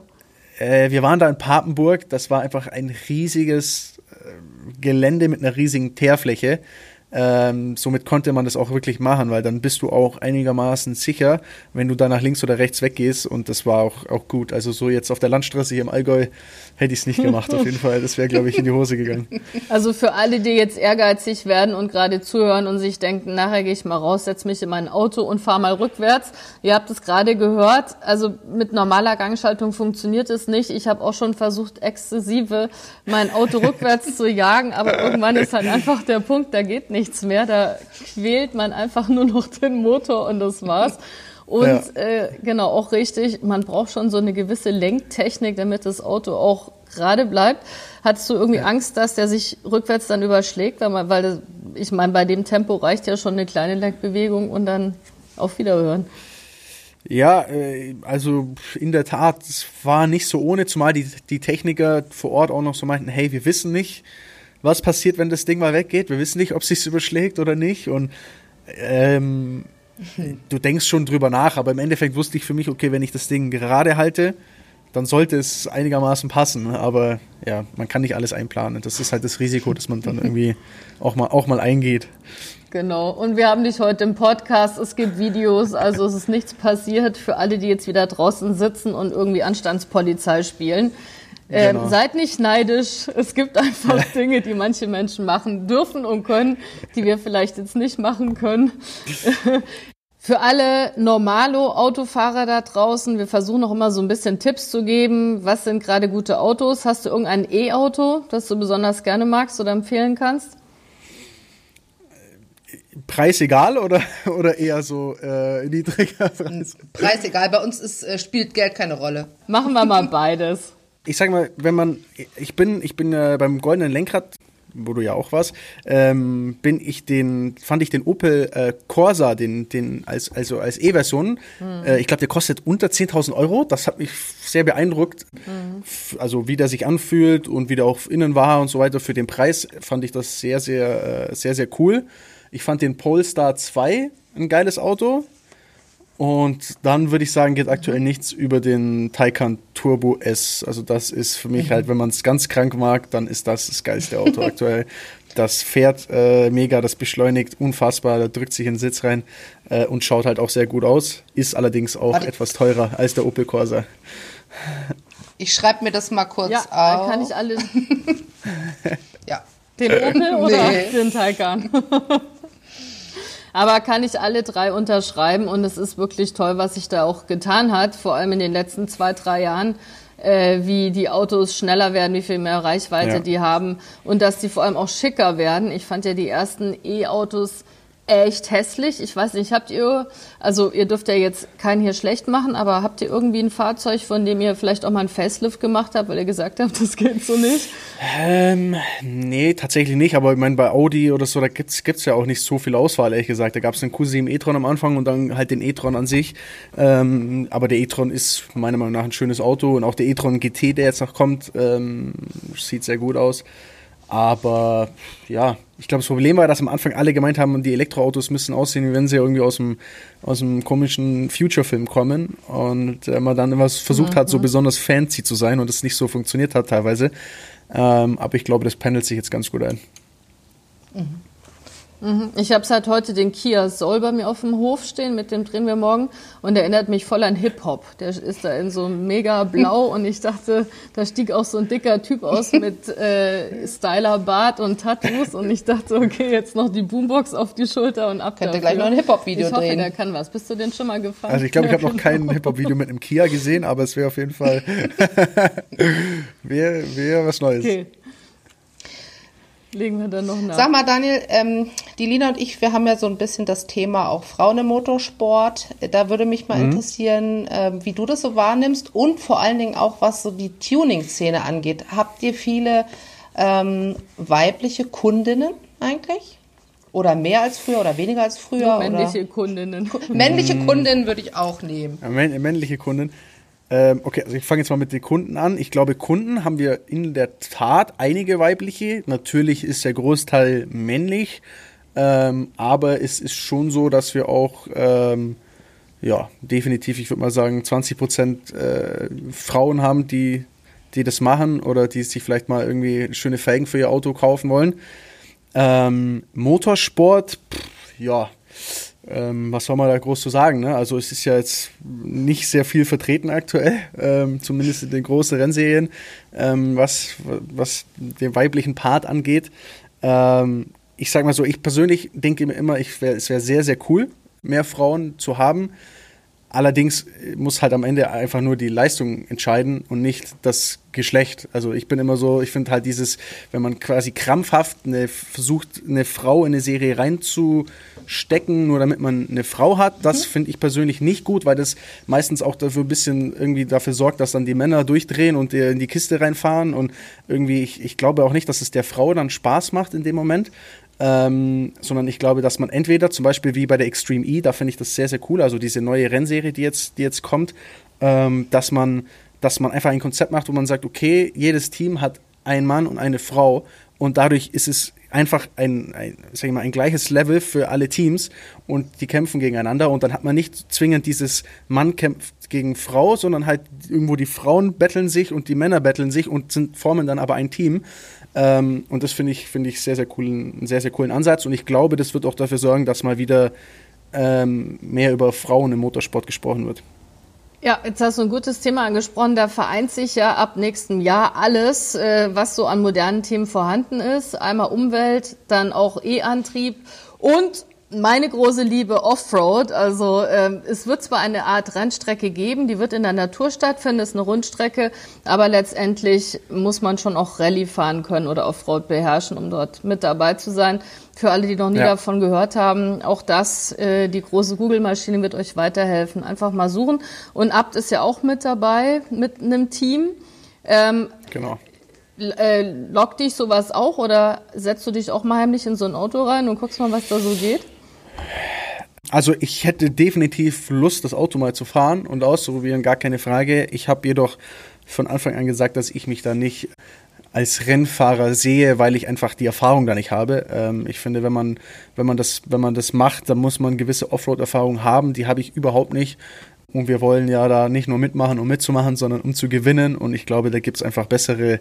[0.58, 5.56] Äh, wir waren da in Papenburg, das war einfach ein riesiges äh, Gelände mit einer
[5.56, 6.60] riesigen Teerfläche.
[7.10, 11.40] Ähm, somit konnte man das auch wirklich machen, weil dann bist du auch einigermaßen sicher,
[11.72, 14.52] wenn du da nach links oder rechts weggehst und das war auch, auch gut.
[14.52, 16.26] Also so jetzt auf der Landstraße hier im Allgäu
[16.78, 18.00] hätte ich es nicht gemacht, auf jeden Fall.
[18.00, 19.26] Das wäre, glaube ich, in die Hose gegangen.
[19.68, 23.72] Also für alle, die jetzt ehrgeizig werden und gerade zuhören und sich denken, nachher gehe
[23.72, 26.32] ich mal raus, setze mich in mein Auto und fahre mal rückwärts.
[26.62, 30.70] Ihr habt es gerade gehört, also mit normaler Gangschaltung funktioniert es nicht.
[30.70, 32.70] Ich habe auch schon versucht, exzessive
[33.06, 36.98] mein Auto rückwärts zu jagen, aber irgendwann ist halt einfach der Punkt, da geht nicht
[36.98, 37.46] nichts mehr.
[37.46, 37.76] Da
[38.14, 40.98] quält man einfach nur noch den Motor und das war's.
[41.48, 41.80] Und ja.
[41.94, 46.72] äh, genau, auch richtig, man braucht schon so eine gewisse Lenktechnik, damit das Auto auch
[46.94, 47.64] gerade bleibt.
[48.04, 48.66] Hattest du irgendwie ja.
[48.66, 50.82] Angst, dass der sich rückwärts dann überschlägt?
[50.82, 51.38] Weil, man, weil das,
[51.74, 54.94] ich meine, bei dem Tempo reicht ja schon eine kleine Lenkbewegung und dann
[55.36, 56.04] auf Wiederhören.
[57.08, 62.04] Ja, äh, also in der Tat, es war nicht so ohne, zumal die, die Techniker
[62.10, 64.04] vor Ort auch noch so meinten, hey, wir wissen nicht,
[64.60, 66.10] was passiert, wenn das Ding mal weggeht.
[66.10, 67.88] Wir wissen nicht, ob es sich überschlägt oder nicht.
[67.88, 68.10] Und
[68.66, 69.64] ähm,
[70.48, 73.12] du denkst schon drüber nach, aber im Endeffekt wusste ich für mich, okay, wenn ich
[73.12, 74.34] das Ding gerade halte,
[74.92, 76.74] dann sollte es einigermaßen passen.
[76.74, 78.82] Aber ja, man kann nicht alles einplanen.
[78.82, 80.56] Das ist halt das Risiko, dass man dann irgendwie
[81.00, 82.08] auch mal, auch mal eingeht.
[82.70, 83.10] Genau.
[83.10, 84.78] Und wir haben dich heute im Podcast.
[84.78, 88.94] Es gibt Videos, also es ist nichts passiert für alle, die jetzt wieder draußen sitzen
[88.94, 90.92] und irgendwie Anstandspolizei spielen.
[91.50, 91.88] Ähm, genau.
[91.88, 93.08] seid nicht neidisch.
[93.14, 96.58] Es gibt einfach Dinge, die manche Menschen machen dürfen und können,
[96.94, 98.72] die wir vielleicht jetzt nicht machen können.
[100.20, 105.44] Für alle Normalo-Autofahrer da draußen, wir versuchen auch immer so ein bisschen Tipps zu geben.
[105.44, 106.84] Was sind gerade gute Autos?
[106.84, 110.58] Hast du irgendein E-Auto, das du besonders gerne magst oder empfehlen kannst?
[113.06, 116.76] Preis egal oder, oder eher so äh, niedriger Preis?
[116.92, 119.28] Preis egal, bei uns ist, äh, spielt Geld keine Rolle.
[119.46, 120.74] Machen wir mal beides
[121.08, 121.98] ich sag mal, wenn man,
[122.36, 124.36] ich bin, ich bin äh, beim goldenen Lenkrad,
[124.74, 125.54] wo du ja auch warst,
[125.86, 130.78] ähm, bin ich den, fand ich den Opel äh, Corsa, den, den als, also als
[130.78, 131.84] E-Version, mhm.
[131.86, 133.64] äh, ich glaube, der kostet unter 10.000 Euro.
[133.64, 135.24] Das hat mich sehr beeindruckt.
[135.46, 135.82] Mhm.
[136.18, 139.00] Also wie der sich anfühlt und wie der auch innen war und so weiter.
[139.00, 142.04] Für den Preis fand ich das sehr, sehr, äh, sehr, sehr cool.
[142.50, 145.24] Ich fand den Polestar 2 ein geiles Auto.
[146.18, 150.64] Und dann würde ich sagen, geht aktuell nichts über den Taycan Turbo S.
[150.66, 153.68] Also das ist für mich halt, wenn man es ganz krank mag, dann ist das
[153.68, 154.84] das geilste Auto aktuell.
[155.36, 159.22] Das fährt äh, mega, das beschleunigt unfassbar, da drückt sich in den Sitz rein
[159.70, 161.22] äh, und schaut halt auch sehr gut aus.
[161.36, 162.26] Ist allerdings auch Warte.
[162.26, 163.84] etwas teurer als der Opel Corsa.
[165.36, 166.68] Ich schreibe mir das mal kurz ja, auf.
[166.70, 167.58] Ja, kann ich alle.
[169.28, 169.44] ja.
[169.78, 170.90] Den Opel oder nee.
[170.92, 171.70] den Taycan?
[173.52, 177.26] Aber kann ich alle drei unterschreiben und es ist wirklich toll, was sich da auch
[177.26, 179.76] getan hat, vor allem in den letzten zwei, drei Jahren.
[180.20, 183.20] Äh, wie die Autos schneller werden, wie viel mehr Reichweite ja.
[183.20, 185.70] die haben und dass die vor allem auch schicker werden.
[185.70, 187.62] Ich fand ja die ersten E-Autos
[188.08, 189.00] echt hässlich.
[189.00, 190.08] Ich weiß nicht, habt ihr,
[190.40, 194.00] also ihr dürft ja jetzt keinen hier schlecht machen, aber habt ihr irgendwie ein Fahrzeug,
[194.00, 196.96] von dem ihr vielleicht auch mal einen Facelift gemacht habt, weil ihr gesagt habt, das
[196.96, 197.68] geht so nicht?
[198.18, 202.14] Ähm, nee, tatsächlich nicht, aber ich meine, bei Audi oder so, da gibt's gibt's ja
[202.14, 203.56] auch nicht so viel Auswahl, ehrlich gesagt.
[203.56, 206.34] Da gab's den Q7 e-tron am Anfang und dann halt den e-tron an sich.
[206.76, 210.40] Ähm, aber der e-tron ist meiner Meinung nach ein schönes Auto und auch der e-tron
[210.40, 212.14] GT, der jetzt noch kommt, ähm,
[212.56, 213.44] sieht sehr gut aus.
[214.08, 214.88] Aber
[215.28, 218.54] ja, ich glaube, das Problem war, dass am Anfang alle gemeint haben, die Elektroautos müssen
[218.54, 219.78] aussehen, wie wenn sie irgendwie aus dem,
[220.22, 222.36] aus dem komischen Future-Film kommen.
[222.48, 224.18] Und äh, man dann immer versucht mhm.
[224.18, 224.42] hat, so mhm.
[224.42, 227.10] besonders fancy zu sein und es nicht so funktioniert hat teilweise.
[227.72, 229.78] Ähm, aber ich glaube, das pendelt sich jetzt ganz gut ein.
[230.94, 231.20] Mhm.
[232.00, 232.30] Mhm.
[232.36, 235.44] Ich habe seit heute den Kia Soul bei mir auf dem Hof stehen, mit dem
[235.44, 236.10] drehen wir morgen
[236.42, 237.98] und der erinnert mich voll an Hip-Hop.
[237.98, 241.68] Der ist da in so mega blau und ich dachte, da stieg auch so ein
[241.68, 246.68] dicker Typ aus mit äh, Styler Bart und Tattoos und ich dachte, okay, jetzt noch
[246.68, 249.62] die Boombox auf die Schulter und ab Könnte gleich noch ein Hip-Hop-Video drehen.
[249.62, 250.30] Ich hoffe, der kann was.
[250.30, 251.32] Bist du denn schon mal gefahren?
[251.32, 254.06] Also ich glaube, ich habe noch kein Hip-Hop-Video mit einem Kia gesehen, aber es wäre
[254.06, 254.62] auf jeden Fall
[256.42, 257.64] wäre wär was Neues.
[257.64, 257.86] Okay
[259.78, 260.56] legen wir dann noch nach.
[260.56, 263.66] Sag mal, Daniel, ähm, die Lina und ich, wir haben ja so ein bisschen das
[263.66, 265.68] Thema auch Frauen im Motorsport.
[265.90, 266.72] Da würde mich mal mhm.
[266.72, 270.50] interessieren, äh, wie du das so wahrnimmst und vor allen Dingen auch, was so die
[270.58, 271.86] Tuning-Szene angeht.
[271.94, 272.84] Habt ihr viele
[273.36, 276.38] ähm, weibliche Kundinnen eigentlich?
[276.92, 278.78] Oder mehr als früher oder weniger als früher?
[278.78, 279.28] männliche oder?
[279.28, 279.90] Kundinnen.
[280.08, 281.98] Männliche Kundinnen würde ich auch nehmen.
[282.02, 283.12] Ja, männliche Kundinnen.
[283.70, 285.58] Ähm, okay, also ich fange jetzt mal mit den Kunden an.
[285.58, 289.02] Ich glaube, Kunden haben wir in der Tat einige weibliche.
[289.06, 291.42] Natürlich ist der Großteil männlich.
[291.94, 295.36] Ähm, aber es ist schon so, dass wir auch, ähm,
[296.00, 300.44] ja, definitiv, ich würde mal sagen, 20 Prozent äh, Frauen haben, die,
[300.94, 304.48] die das machen oder die sich vielleicht mal irgendwie schöne Felgen für ihr Auto kaufen
[304.48, 304.74] wollen.
[305.54, 308.30] Ähm, Motorsport, pff, ja,
[309.10, 310.60] ähm, was soll man da groß zu sagen?
[310.60, 310.74] Ne?
[310.74, 315.38] Also es ist ja jetzt nicht sehr viel vertreten aktuell, ähm, zumindest in den großen
[315.38, 315.88] Rennserien,
[316.34, 317.14] ähm, was,
[317.54, 319.50] was den weiblichen Part angeht.
[320.02, 320.66] Ähm,
[320.96, 323.78] ich sage mal so, ich persönlich denke mir immer, ich wär, es wäre sehr, sehr
[323.88, 324.08] cool,
[324.42, 325.70] mehr Frauen zu haben.
[326.50, 327.04] Allerdings
[327.36, 331.46] muss halt am Ende einfach nur die Leistung entscheiden und nicht das Geschlecht.
[331.52, 333.18] Also ich bin immer so, ich finde halt dieses,
[333.52, 336.96] wenn man quasi krampfhaft eine, versucht, eine Frau in eine Serie
[338.08, 340.30] reinzustecken, nur damit man eine Frau hat, das mhm.
[340.30, 344.20] finde ich persönlich nicht gut, weil das meistens auch dafür ein bisschen irgendwie dafür sorgt,
[344.20, 346.92] dass dann die Männer durchdrehen und in die Kiste reinfahren und
[347.28, 350.16] irgendwie, ich, ich glaube auch nicht, dass es der Frau dann Spaß macht in dem
[350.16, 350.50] Moment.
[351.00, 354.50] Ähm, sondern ich glaube, dass man entweder zum Beispiel wie bei der Extreme E, da
[354.50, 357.54] finde ich das sehr, sehr cool, also diese neue Rennserie, die jetzt, die jetzt kommt,
[358.00, 359.06] ähm, dass man,
[359.40, 362.88] dass man einfach ein Konzept macht, wo man sagt, okay, jedes Team hat einen Mann
[362.88, 363.64] und eine Frau
[363.98, 367.88] und dadurch ist es einfach ein, ein, sag ich mal, ein gleiches Level für alle
[367.88, 368.30] Teams
[368.66, 373.16] und die kämpfen gegeneinander und dann hat man nicht zwingend dieses Mann kämpft gegen Frau,
[373.16, 377.06] sondern halt irgendwo die Frauen betteln sich und die Männer betteln sich und sind, formen
[377.06, 377.84] dann aber ein Team.
[378.34, 381.46] Ähm, und das finde ich, finde ich sehr, sehr coolen, einen sehr, sehr coolen Ansatz.
[381.46, 383.52] Und ich glaube, das wird auch dafür sorgen, dass mal wieder
[384.12, 386.82] ähm, mehr über Frauen im Motorsport gesprochen wird.
[387.60, 389.34] Ja, jetzt hast du ein gutes Thema angesprochen.
[389.34, 393.98] Da vereint sich ja ab nächstem Jahr alles, äh, was so an modernen Themen vorhanden
[393.98, 394.40] ist.
[394.40, 396.76] Einmal Umwelt, dann auch E-Antrieb
[397.18, 399.72] und meine große Liebe Offroad.
[399.72, 404.00] Also ähm, es wird zwar eine Art Rennstrecke geben, die wird in der Natur stattfinden,
[404.00, 404.92] ist eine Rundstrecke,
[405.24, 410.04] aber letztendlich muss man schon auch Rallye fahren können oder Offroad beherrschen, um dort mit
[410.04, 410.80] dabei zu sein.
[411.16, 411.86] Für alle, die noch nie ja.
[411.86, 416.22] davon gehört haben, auch das, äh, die große Google-Maschine wird euch weiterhelfen.
[416.22, 417.00] Einfach mal suchen.
[417.34, 420.10] Und Abt ist ja auch mit dabei, mit einem Team.
[420.62, 421.58] Ähm, genau.
[422.18, 425.96] Äh, lockt dich sowas auch oder setzt du dich auch mal heimlich in so ein
[425.96, 427.62] Auto rein und guckst mal, was da so geht?
[429.10, 433.66] Also ich hätte definitiv Lust, das Auto mal zu fahren und auszuprobieren, gar keine Frage.
[433.70, 434.36] Ich habe jedoch
[434.84, 436.68] von Anfang an gesagt, dass ich mich da nicht
[437.32, 440.46] als Rennfahrer sehe, weil ich einfach die Erfahrung da nicht habe.
[440.50, 441.58] Ähm, ich finde, wenn man,
[441.94, 445.12] wenn man das, wenn man das macht, dann muss man gewisse Offroad-Erfahrung haben.
[445.12, 446.18] Die habe ich überhaupt nicht.
[446.70, 449.96] Und wir wollen ja da nicht nur mitmachen, um mitzumachen, sondern um zu gewinnen.
[449.96, 451.60] Und ich glaube, da gibt es einfach bessere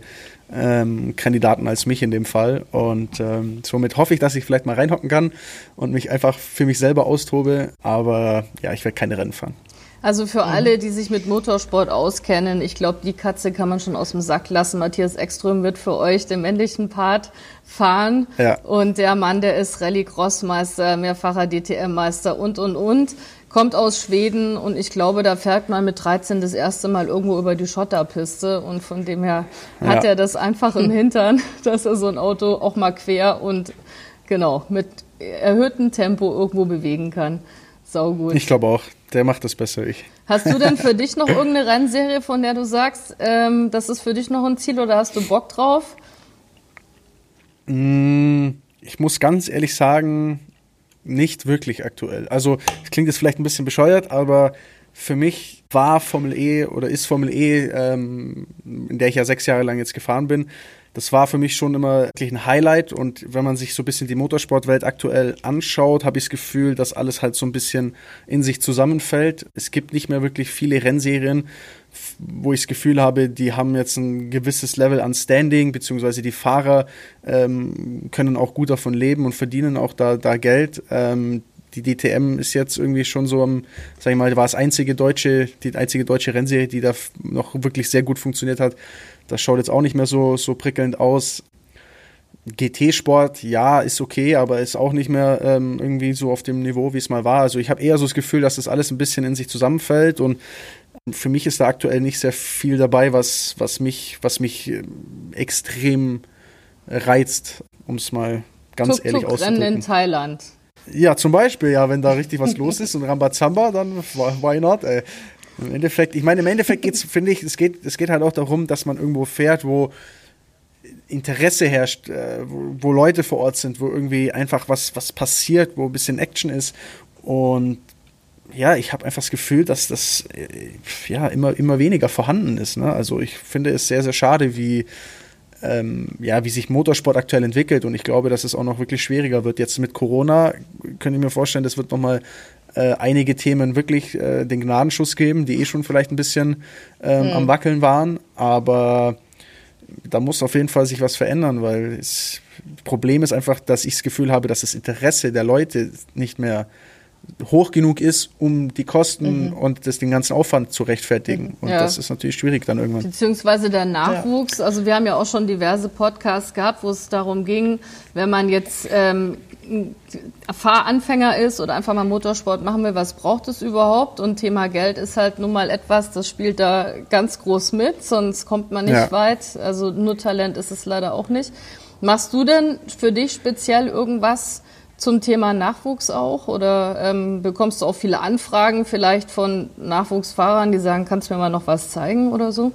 [0.51, 2.65] ähm, Kandidaten als mich in dem Fall.
[2.71, 5.31] Und ähm, somit hoffe ich, dass ich vielleicht mal reinhocken kann
[5.77, 7.71] und mich einfach für mich selber austobe.
[7.81, 9.53] Aber ja, ich werde keine Rennen fahren.
[10.01, 10.51] Also für mhm.
[10.51, 14.21] alle, die sich mit Motorsport auskennen, ich glaube, die Katze kann man schon aus dem
[14.21, 14.79] Sack lassen.
[14.79, 17.31] Matthias Ekström wird für euch den männlichen Part
[17.63, 18.27] fahren.
[18.37, 18.59] Ja.
[18.61, 23.15] Und der Mann, der ist Rallye-Crossmeister, mehrfacher DTM-Meister und, und, und
[23.49, 27.39] kommt aus Schweden und ich glaube, da fährt man mit 13 das erste Mal irgendwo
[27.39, 29.45] über die Schotterpiste und von dem her
[29.79, 29.87] ja.
[29.87, 33.73] hat er das einfach im Hintern, dass er so ein Auto auch mal quer und
[34.27, 34.87] genau mit
[35.19, 37.39] erhöhtem Tempo irgendwo bewegen kann.
[37.83, 38.35] Sau gut.
[38.35, 38.83] Ich glaube auch,
[39.13, 40.03] der macht das besser ich.
[40.25, 44.01] Hast du denn für dich noch irgendeine Rennserie, von der du sagst, ähm, das ist
[44.01, 45.95] für dich noch ein Ziel oder hast du Bock drauf?
[47.65, 48.49] Mm,
[48.81, 50.41] ich muss ganz ehrlich sagen,
[51.07, 52.27] nicht wirklich aktuell.
[52.27, 52.57] Also,
[52.91, 54.53] klingt jetzt vielleicht ein bisschen bescheuert, aber
[54.93, 59.45] für mich war Formel E oder ist Formel E, ähm, in der ich ja sechs
[59.45, 60.47] Jahre lang jetzt gefahren bin,
[60.97, 62.91] das war für mich schon immer wirklich ein Highlight.
[62.91, 66.73] Und wenn man sich so ein bisschen die Motorsportwelt aktuell anschaut, habe ich das Gefühl,
[66.73, 69.45] dass alles halt so ein bisschen in sich zusammenfällt.
[69.53, 71.49] Es gibt nicht mehr wirklich viele Rennserien,
[72.19, 76.31] wo ich das Gefühl habe, die haben jetzt ein gewisses Level an Standing, beziehungsweise die
[76.31, 76.87] Fahrer
[77.25, 80.83] ähm, können auch gut davon leben und verdienen auch da, da Geld.
[80.89, 81.43] Ähm,
[81.75, 83.65] die DTM ist jetzt irgendwie schon so am,
[83.99, 87.89] sag ich mal, war das einzige deutsche, die einzige deutsche Rennserie, die da noch wirklich
[87.89, 88.75] sehr gut funktioniert hat.
[89.27, 91.43] Das schaut jetzt auch nicht mehr so, so prickelnd aus.
[92.55, 96.93] GT-Sport, ja, ist okay, aber ist auch nicht mehr ähm, irgendwie so auf dem Niveau,
[96.93, 97.41] wie es mal war.
[97.41, 100.21] Also ich habe eher so das Gefühl, dass das alles ein bisschen in sich zusammenfällt
[100.21, 100.39] und
[101.15, 104.83] für mich ist da aktuell nicht sehr viel dabei, was, was mich, was mich äh,
[105.33, 106.21] extrem
[106.87, 108.43] reizt, um es mal
[108.75, 109.63] ganz Tuk -tuk ehrlich auszudrücken.
[109.63, 110.43] Rennen in Thailand.
[110.91, 114.83] Ja, zum Beispiel, ja, wenn da richtig was los ist und Rambazamba, dann why not,
[114.83, 115.03] ey.
[115.59, 118.31] Im Endeffekt, ich meine, im Endeffekt geht's, finde ich, es geht, es geht halt auch
[118.31, 119.91] darum, dass man irgendwo fährt, wo
[121.07, 125.71] Interesse herrscht, äh, wo, wo, Leute vor Ort sind, wo irgendwie einfach was, was passiert,
[125.75, 126.75] wo ein bisschen Action ist.
[127.23, 127.79] Und
[128.53, 130.47] ja, ich habe einfach das Gefühl, dass das äh,
[131.07, 132.77] ja immer, immer weniger vorhanden ist.
[132.77, 132.91] Ne?
[132.91, 134.85] Also ich finde es sehr, sehr schade, wie,
[135.61, 137.85] ähm, ja, wie sich Motorsport aktuell entwickelt.
[137.85, 139.59] Und ich glaube, dass es auch noch wirklich schwieriger wird.
[139.59, 140.53] Jetzt mit Corona
[140.99, 142.21] könnte ich mir vorstellen, das wird nochmal
[142.75, 146.63] äh, einige Themen wirklich äh, den Gnadenschuss geben, die eh schon vielleicht ein bisschen
[147.01, 147.33] ähm, mhm.
[147.33, 148.19] am Wackeln waren.
[148.35, 149.17] Aber
[150.09, 152.41] da muss auf jeden Fall sich was verändern, weil das
[152.83, 156.67] Problem ist einfach, dass ich das Gefühl habe, dass das Interesse der Leute nicht mehr
[157.51, 159.53] hoch genug ist, um die Kosten mhm.
[159.53, 161.57] und das, den ganzen Aufwand zu rechtfertigen.
[161.61, 161.79] Und ja.
[161.79, 163.03] das ist natürlich schwierig dann irgendwann.
[163.03, 164.57] Beziehungsweise der Nachwuchs.
[164.57, 164.65] Ja.
[164.65, 167.79] Also wir haben ja auch schon diverse Podcasts gehabt, wo es darum ging,
[168.13, 169.37] wenn man jetzt ähm,
[170.51, 174.19] Fahranfänger ist oder einfach mal Motorsport machen will, was braucht es überhaupt?
[174.19, 178.45] Und Thema Geld ist halt nun mal etwas, das spielt da ganz groß mit, sonst
[178.45, 179.11] kommt man nicht ja.
[179.11, 179.57] weit.
[179.61, 181.51] Also nur Talent ist es leider auch nicht.
[181.99, 184.61] Machst du denn für dich speziell irgendwas,
[184.97, 186.47] zum Thema Nachwuchs auch?
[186.47, 191.39] Oder ähm, bekommst du auch viele Anfragen vielleicht von Nachwuchsfahrern, die sagen, kannst du mir
[191.39, 192.71] mal noch was zeigen oder so?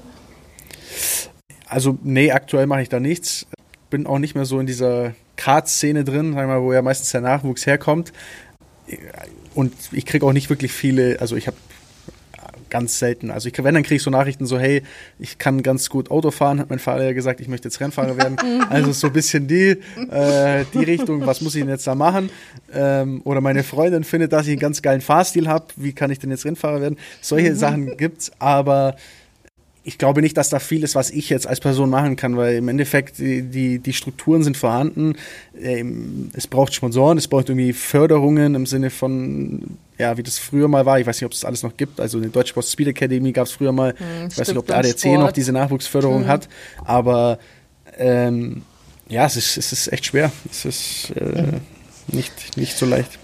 [1.68, 3.46] Also, nee, aktuell mache ich da nichts.
[3.90, 7.20] Bin auch nicht mehr so in dieser Kart-Szene drin, sagen mal, wo ja meistens der
[7.20, 8.12] Nachwuchs herkommt.
[9.54, 11.56] Und ich kriege auch nicht wirklich viele, also ich habe
[12.72, 13.30] ganz selten.
[13.30, 14.82] Also ich, wenn, dann kriege ich so Nachrichten so, hey,
[15.18, 18.16] ich kann ganz gut Auto fahren, hat mein Vater ja gesagt, ich möchte jetzt Rennfahrer
[18.16, 18.38] werden.
[18.70, 19.76] also so ein bisschen die,
[20.10, 22.30] äh, die Richtung, was muss ich denn jetzt da machen?
[22.72, 26.18] Ähm, oder meine Freundin findet, dass ich einen ganz geilen Fahrstil habe, wie kann ich
[26.18, 26.98] denn jetzt Rennfahrer werden?
[27.20, 27.56] Solche mhm.
[27.56, 28.96] Sachen gibt's, aber
[29.84, 32.54] ich glaube nicht, dass da viel ist, was ich jetzt als Person machen kann, weil
[32.54, 35.14] im Endeffekt die, die, die Strukturen sind vorhanden.
[35.60, 40.66] Ähm, es braucht Sponsoren, es braucht irgendwie Förderungen im Sinne von, ja, wie das früher
[40.66, 40.98] mal war.
[40.98, 42.00] Ich weiß nicht, ob es alles noch gibt.
[42.00, 43.94] Also eine Deutsche Sport Speed Academy gab es früher mal.
[43.96, 45.20] Hm, ich weiß nicht, ob der ADAC Sport.
[45.20, 46.28] noch diese Nachwuchsförderung hm.
[46.28, 46.48] hat.
[46.84, 47.38] Aber
[47.96, 48.62] ähm,
[49.08, 50.32] ja, es ist, es ist echt schwer.
[50.50, 51.60] Es ist äh, hm.
[52.08, 53.18] nicht, nicht so leicht.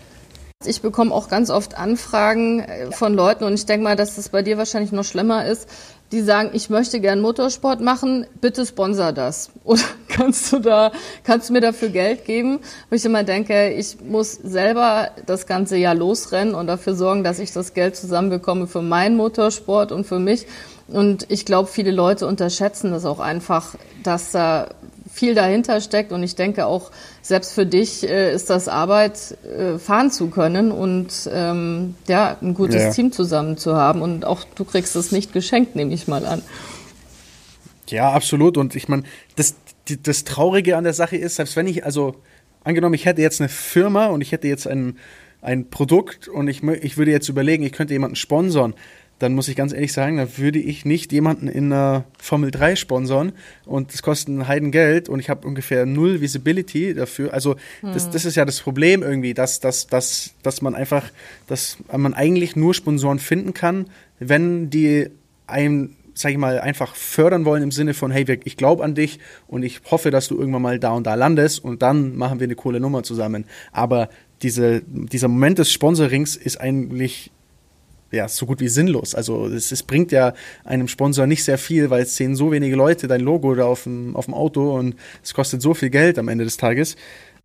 [0.64, 4.28] Ich bekomme auch ganz oft Anfragen äh, von Leuten und ich denke mal, dass das
[4.28, 5.68] bei dir wahrscheinlich noch schlimmer ist,
[6.12, 9.50] die sagen, ich möchte gern Motorsport machen, bitte sponsor das.
[9.64, 10.92] Oder kannst du da,
[11.24, 12.60] kannst du mir dafür Geld geben?
[12.88, 17.38] Wo ich immer denke, ich muss selber das ganze Jahr losrennen und dafür sorgen, dass
[17.38, 20.46] ich das Geld zusammenbekomme für meinen Motorsport und für mich.
[20.88, 24.68] Und ich glaube, viele Leute unterschätzen das auch einfach, dass da
[25.18, 26.12] viel dahinter steckt.
[26.12, 26.90] Und ich denke auch,
[27.22, 32.54] selbst für dich äh, ist das Arbeit, äh, fahren zu können und ähm, ja, ein
[32.54, 32.90] gutes ja.
[32.90, 34.00] Team zusammen zu haben.
[34.00, 36.42] Und auch du kriegst es nicht geschenkt, nehme ich mal an.
[37.88, 38.56] Ja, absolut.
[38.56, 39.02] Und ich meine,
[39.36, 39.56] das,
[40.02, 42.14] das Traurige an der Sache ist, selbst wenn ich, also
[42.62, 44.98] angenommen, ich hätte jetzt eine Firma und ich hätte jetzt ein,
[45.40, 48.74] ein Produkt und ich, ich würde jetzt überlegen, ich könnte jemanden sponsern,
[49.18, 52.76] dann muss ich ganz ehrlich sagen, da würde ich nicht jemanden in einer Formel 3
[52.76, 53.32] sponsern
[53.64, 57.32] und das kostet ein Heidengeld und ich habe ungefähr null Visibility dafür.
[57.34, 57.92] Also hm.
[57.92, 61.10] das, das ist ja das Problem irgendwie, dass, dass, dass, dass man einfach,
[61.46, 63.86] dass man eigentlich nur Sponsoren finden kann,
[64.18, 65.08] wenn die
[65.46, 69.20] einem sag ich mal, einfach fördern wollen im Sinne von, hey, ich glaube an dich
[69.46, 72.44] und ich hoffe, dass du irgendwann mal da und da landest und dann machen wir
[72.46, 73.44] eine coole Nummer zusammen.
[73.70, 74.08] Aber
[74.42, 77.30] diese, dieser Moment des Sponsorings ist eigentlich
[78.10, 79.14] ja, so gut wie sinnlos.
[79.14, 82.76] Also es, es, bringt ja einem Sponsor nicht sehr viel, weil es sehen so wenige
[82.76, 86.18] Leute dein Logo da auf dem, auf dem Auto und es kostet so viel Geld
[86.18, 86.96] am Ende des Tages.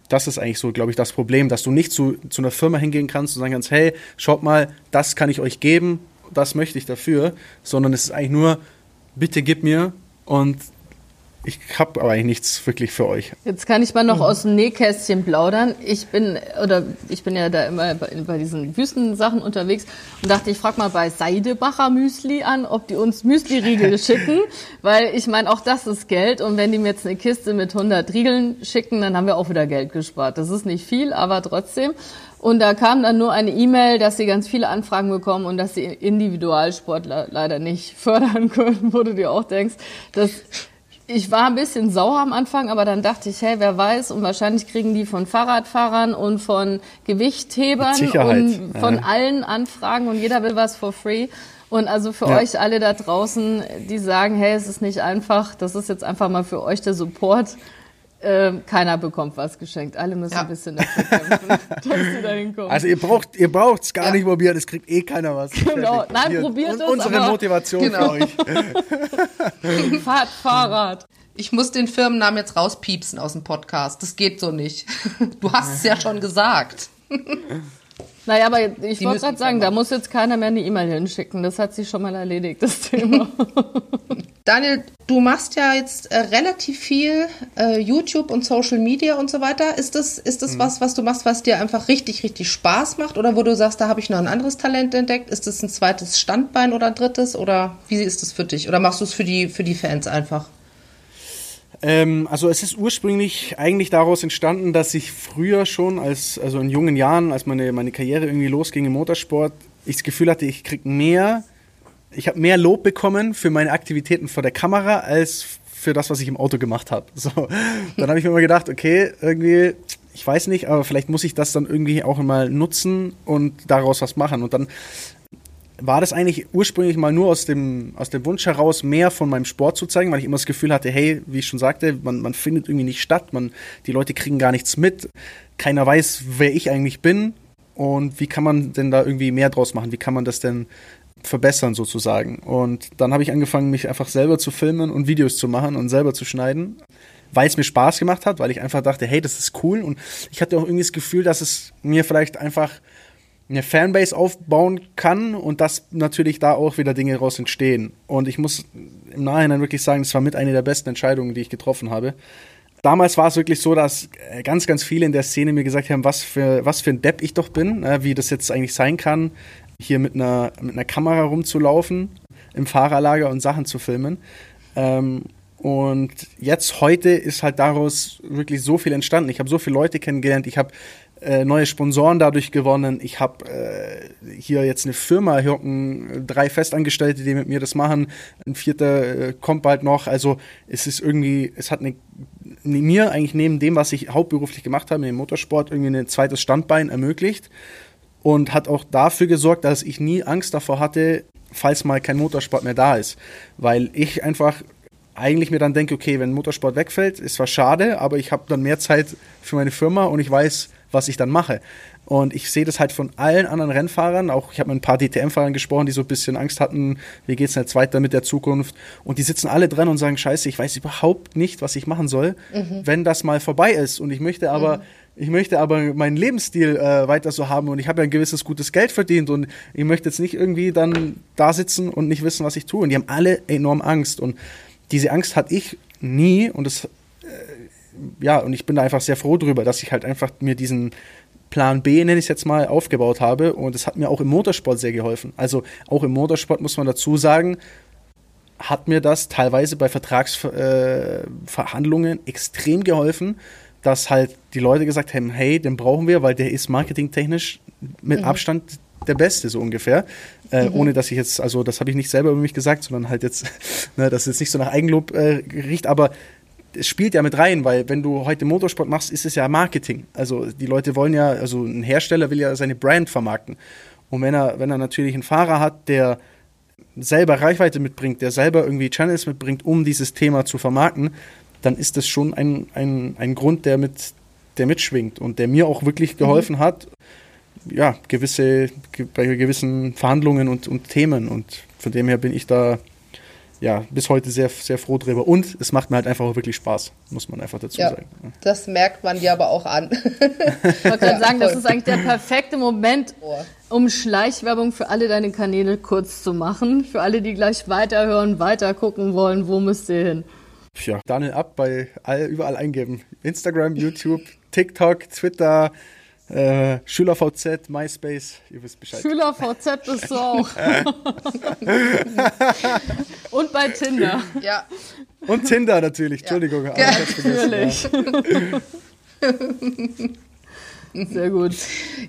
[0.10, 2.78] Das ist eigentlich so, glaube ich, das Problem, dass du nicht zu, zu einer Firma
[2.78, 6.00] hingehen kannst und sagen kannst, hey, schaut mal, das kann ich euch geben,
[6.34, 8.60] das möchte ich dafür, sondern es ist eigentlich nur,
[9.16, 9.94] bitte gib mir
[10.26, 10.58] und
[11.46, 13.34] ich habe aber eigentlich nichts wirklich für euch.
[13.44, 14.22] Jetzt kann ich mal noch mhm.
[14.22, 15.76] aus dem Nähkästchen plaudern.
[15.84, 19.86] Ich bin oder ich bin ja da immer bei, bei diesen Wüstensachen unterwegs
[20.22, 24.40] und dachte, ich frage mal bei Seidebacher Müsli an, ob die uns Müsli-Riegel schicken,
[24.82, 27.76] weil ich meine, auch das ist Geld und wenn die mir jetzt eine Kiste mit
[27.76, 30.38] 100 Riegeln schicken, dann haben wir auch wieder Geld gespart.
[30.38, 31.92] Das ist nicht viel, aber trotzdem.
[32.40, 35.76] Und da kam dann nur eine E-Mail, dass sie ganz viele Anfragen bekommen und dass
[35.76, 39.76] sie Individualsportler leider nicht fördern können, wo du dir auch denkst,
[40.14, 40.32] dass
[41.14, 44.24] ich war ein bisschen sauer am Anfang, aber dann dachte ich, hey, wer weiß, und
[44.24, 49.02] wahrscheinlich kriegen die von Fahrradfahrern und von Gewichthebern und von ja.
[49.04, 51.28] allen Anfragen und jeder will was for free.
[51.70, 52.38] Und also für ja.
[52.38, 56.30] euch alle da draußen, die sagen, hey, es ist nicht einfach, das ist jetzt einfach
[56.30, 57.56] mal für euch der Support.
[58.24, 59.98] Äh, keiner bekommt was geschenkt.
[59.98, 60.42] Alle müssen ja.
[60.42, 62.72] ein bisschen dafür kämpfen, dass sie da hinkommen.
[62.72, 64.12] Also ihr braucht ihr braucht's gar ja.
[64.12, 65.52] nicht probieren, es kriegt eh keiner was.
[65.52, 66.82] Genau, nein, Hier, probiert es.
[66.82, 68.14] Unsere Motivation genau.
[68.14, 68.30] für euch.
[70.04, 71.06] Fahrt Fahrrad.
[71.36, 74.02] Ich muss den Firmennamen jetzt rauspiepsen aus dem Podcast.
[74.02, 74.88] Das geht so nicht.
[75.42, 76.90] Du hast es ja schon gesagt.
[78.26, 81.44] Naja, aber ich wollte gerade sagen, da muss jetzt keiner mehr eine E-Mail hinschicken.
[81.44, 83.28] Das hat sich schon mal erledigt, das Thema.
[84.46, 89.40] Daniel, du machst ja jetzt äh, relativ viel äh, YouTube und Social Media und so
[89.40, 89.78] weiter.
[89.78, 90.60] Ist das, ist das mhm.
[90.60, 93.18] was, was du machst, was dir einfach richtig, richtig Spaß macht?
[93.18, 95.30] Oder wo du sagst, da habe ich noch ein anderes Talent entdeckt?
[95.30, 97.38] Ist das ein zweites Standbein oder ein drittes?
[97.38, 98.68] Oder wie ist das für dich?
[98.68, 100.48] Oder machst du es für die, für die Fans einfach?
[101.84, 106.70] Ähm, also es ist ursprünglich eigentlich daraus entstanden, dass ich früher schon, als, also in
[106.70, 109.52] jungen Jahren, als meine, meine Karriere irgendwie losging im Motorsport,
[109.86, 111.44] ich das Gefühl hatte, ich kriege mehr,
[112.12, 116.22] ich habe mehr Lob bekommen für meine Aktivitäten vor der Kamera als für das, was
[116.22, 117.08] ich im Auto gemacht habe.
[117.16, 117.30] So,
[117.98, 119.76] dann habe ich mir immer gedacht, okay, irgendwie,
[120.14, 124.02] ich weiß nicht, aber vielleicht muss ich das dann irgendwie auch mal nutzen und daraus
[124.02, 124.42] was machen.
[124.42, 124.68] Und dann
[125.86, 129.44] war das eigentlich ursprünglich mal nur aus dem, aus dem Wunsch heraus, mehr von meinem
[129.44, 132.22] Sport zu zeigen, weil ich immer das Gefühl hatte, hey, wie ich schon sagte, man,
[132.22, 133.52] man findet irgendwie nicht statt, man,
[133.86, 135.10] die Leute kriegen gar nichts mit,
[135.58, 137.34] keiner weiß, wer ich eigentlich bin
[137.76, 140.68] und wie kann man denn da irgendwie mehr draus machen, wie kann man das denn
[141.22, 142.40] verbessern sozusagen.
[142.40, 145.90] Und dann habe ich angefangen, mich einfach selber zu filmen und Videos zu machen und
[145.90, 146.78] selber zu schneiden,
[147.34, 149.82] weil es mir Spaß gemacht hat, weil ich einfach dachte, hey, das ist cool.
[149.82, 150.00] Und
[150.32, 152.72] ich hatte auch irgendwie das Gefühl, dass es mir vielleicht einfach
[153.50, 157.94] eine Fanbase aufbauen kann und dass natürlich da auch wieder Dinge raus entstehen.
[158.08, 158.66] Und ich muss
[159.14, 162.14] im Nachhinein wirklich sagen, das war mit einer der besten Entscheidungen, die ich getroffen habe.
[162.82, 165.90] Damals war es wirklich so, dass äh, ganz, ganz viele in der Szene mir gesagt
[165.90, 168.74] haben, was für, was für ein Depp ich doch bin, äh, wie das jetzt eigentlich
[168.74, 169.32] sein kann,
[169.80, 172.10] hier mit einer, mit einer Kamera rumzulaufen
[172.54, 174.18] im Fahrerlager und Sachen zu filmen.
[174.76, 175.24] Ähm,
[175.64, 179.30] und jetzt heute ist halt daraus wirklich so viel entstanden.
[179.30, 180.46] Ich habe so viele Leute kennengelernt.
[180.46, 180.74] Ich habe
[181.24, 183.00] äh, neue Sponsoren dadurch gewonnen.
[183.02, 184.10] Ich habe äh,
[184.40, 188.08] hier jetzt eine Firma, hier hocken drei Festangestellte, die mit mir das machen.
[188.46, 190.08] Ein vierter äh, kommt bald noch.
[190.08, 191.96] Also es ist irgendwie, es hat eine,
[192.64, 196.90] mir eigentlich neben dem, was ich hauptberuflich gemacht habe, im Motorsport, irgendwie ein zweites Standbein
[196.90, 197.50] ermöglicht
[198.22, 202.64] und hat auch dafür gesorgt, dass ich nie Angst davor hatte, falls mal kein Motorsport
[202.64, 203.18] mehr da ist.
[203.58, 204.64] Weil ich einfach
[205.16, 208.62] eigentlich mir dann denke, okay, wenn Motorsport wegfällt, ist zwar schade, aber ich habe dann
[208.62, 209.08] mehr Zeit
[209.42, 211.62] für meine Firma und ich weiß, was ich dann mache.
[212.06, 214.98] Und ich sehe das halt von allen anderen Rennfahrern, auch ich habe mit ein paar
[214.98, 218.24] DTM-Fahrern gesprochen, die so ein bisschen Angst hatten, wie geht es jetzt weiter mit der
[218.24, 218.76] Zukunft.
[219.04, 222.08] Und die sitzen alle dran und sagen, scheiße, ich weiß überhaupt nicht, was ich machen
[222.08, 222.82] soll, mhm.
[222.84, 224.00] wenn das mal vorbei ist.
[224.00, 224.84] Und ich möchte aber, mhm.
[225.16, 228.44] ich möchte aber meinen Lebensstil äh, weiter so haben und ich habe ja ein gewisses
[228.44, 232.46] gutes Geld verdient und ich möchte jetzt nicht irgendwie dann da sitzen und nicht wissen,
[232.46, 232.82] was ich tue.
[232.82, 234.20] Und die haben alle enorm Angst.
[234.20, 234.38] Und
[234.92, 236.88] diese Angst hatte ich nie und das,
[238.20, 240.90] ja, und ich bin da einfach sehr froh drüber, dass ich halt einfach mir diesen
[241.50, 243.54] Plan B, nenne ich es jetzt mal, aufgebaut habe.
[243.54, 245.34] Und es hat mir auch im Motorsport sehr geholfen.
[245.38, 247.58] Also auch im Motorsport muss man dazu sagen,
[248.58, 253.36] hat mir das teilweise bei Vertragsverhandlungen äh, extrem geholfen,
[253.84, 257.60] dass halt die Leute gesagt haben, hey, den brauchen wir, weil der ist marketingtechnisch
[258.02, 258.26] mit mhm.
[258.26, 260.06] Abstand der Beste, so ungefähr.
[260.50, 260.76] Äh, mhm.
[260.76, 263.22] Ohne dass ich jetzt, also das habe ich nicht selber über mich gesagt, sondern halt
[263.22, 263.46] jetzt,
[263.98, 266.12] ne, dass es jetzt nicht so nach Eigenlob äh, riecht, aber
[266.76, 270.06] es spielt ja mit rein, weil wenn du heute Motorsport machst, ist es ja Marketing.
[270.14, 273.58] Also die Leute wollen ja, also ein Hersteller will ja seine Brand vermarkten.
[274.10, 276.20] Und wenn er, wenn er natürlich einen Fahrer hat, der
[276.96, 281.12] selber Reichweite mitbringt, der selber irgendwie Channels mitbringt, um dieses Thema zu vermarkten,
[281.62, 284.14] dann ist das schon ein, ein, ein Grund, der mit,
[284.58, 286.60] der mitschwingt und der mir auch wirklich geholfen mhm.
[286.60, 286.88] hat,
[287.70, 288.70] ja, gewisse,
[289.14, 291.28] bei gewissen Verhandlungen und, und Themen.
[291.28, 292.80] Und von dem her bin ich da
[293.64, 295.26] ja, bis heute sehr, sehr froh drüber.
[295.26, 298.08] Und es macht mir halt einfach auch wirklich Spaß, muss man einfach dazu ja, sagen.
[298.42, 299.90] Das merkt man dir aber auch an.
[299.90, 303.16] ich wollte gerade sagen, das ist eigentlich der perfekte Moment,
[303.70, 306.84] um Schleichwerbung für alle deine Kanäle kurz zu machen.
[306.84, 310.24] Für alle, die gleich weiterhören, weiter gucken wollen, wo müsst ihr hin?
[310.84, 313.04] Ja, Daniel ab bei all, überall eingeben.
[313.22, 315.72] Instagram, YouTube, TikTok, Twitter,
[316.34, 319.02] äh, SchülerVZ, MySpace, ihr wisst Bescheid.
[319.02, 320.50] SchülerVZ bist du auch.
[323.32, 324.24] Und bei Tinder.
[324.42, 324.66] Ja.
[325.28, 326.66] Und Tinder natürlich, Entschuldigung.
[326.66, 326.92] Ja.
[326.92, 327.88] Natürlich.
[330.94, 331.56] Sehr gut.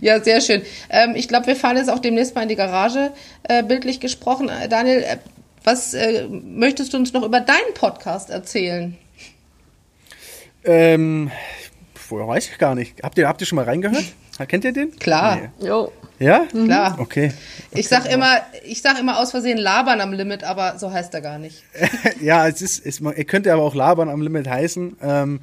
[0.01, 0.63] Ja, sehr schön.
[0.91, 3.13] Ähm, ich glaube, wir fahren jetzt auch demnächst mal in die Garage,
[3.45, 4.49] äh, bildlich gesprochen.
[4.49, 5.17] Äh, Daniel, äh,
[5.65, 8.97] was äh, möchtest du uns noch über deinen Podcast erzählen?
[10.65, 11.31] Ähm,
[12.15, 13.03] vorher weiß ich gar nicht.
[13.03, 14.05] Habt ihr, habt ihr schon mal reingehört?
[14.47, 14.97] Kennt ihr den?
[15.01, 15.51] Klar.
[15.59, 15.67] Nee.
[15.67, 15.91] Jo.
[16.21, 16.47] Ja?
[16.53, 16.67] Mhm.
[16.67, 16.97] Klar.
[17.01, 17.33] Okay.
[17.73, 21.21] Ich sag immer, ich sag immer aus Versehen labern am Limit, aber so heißt er
[21.21, 21.65] gar nicht.
[22.21, 24.97] ja, es ist, es, ihr könnt ja aber auch labern am Limit heißen.
[25.03, 25.41] Ähm,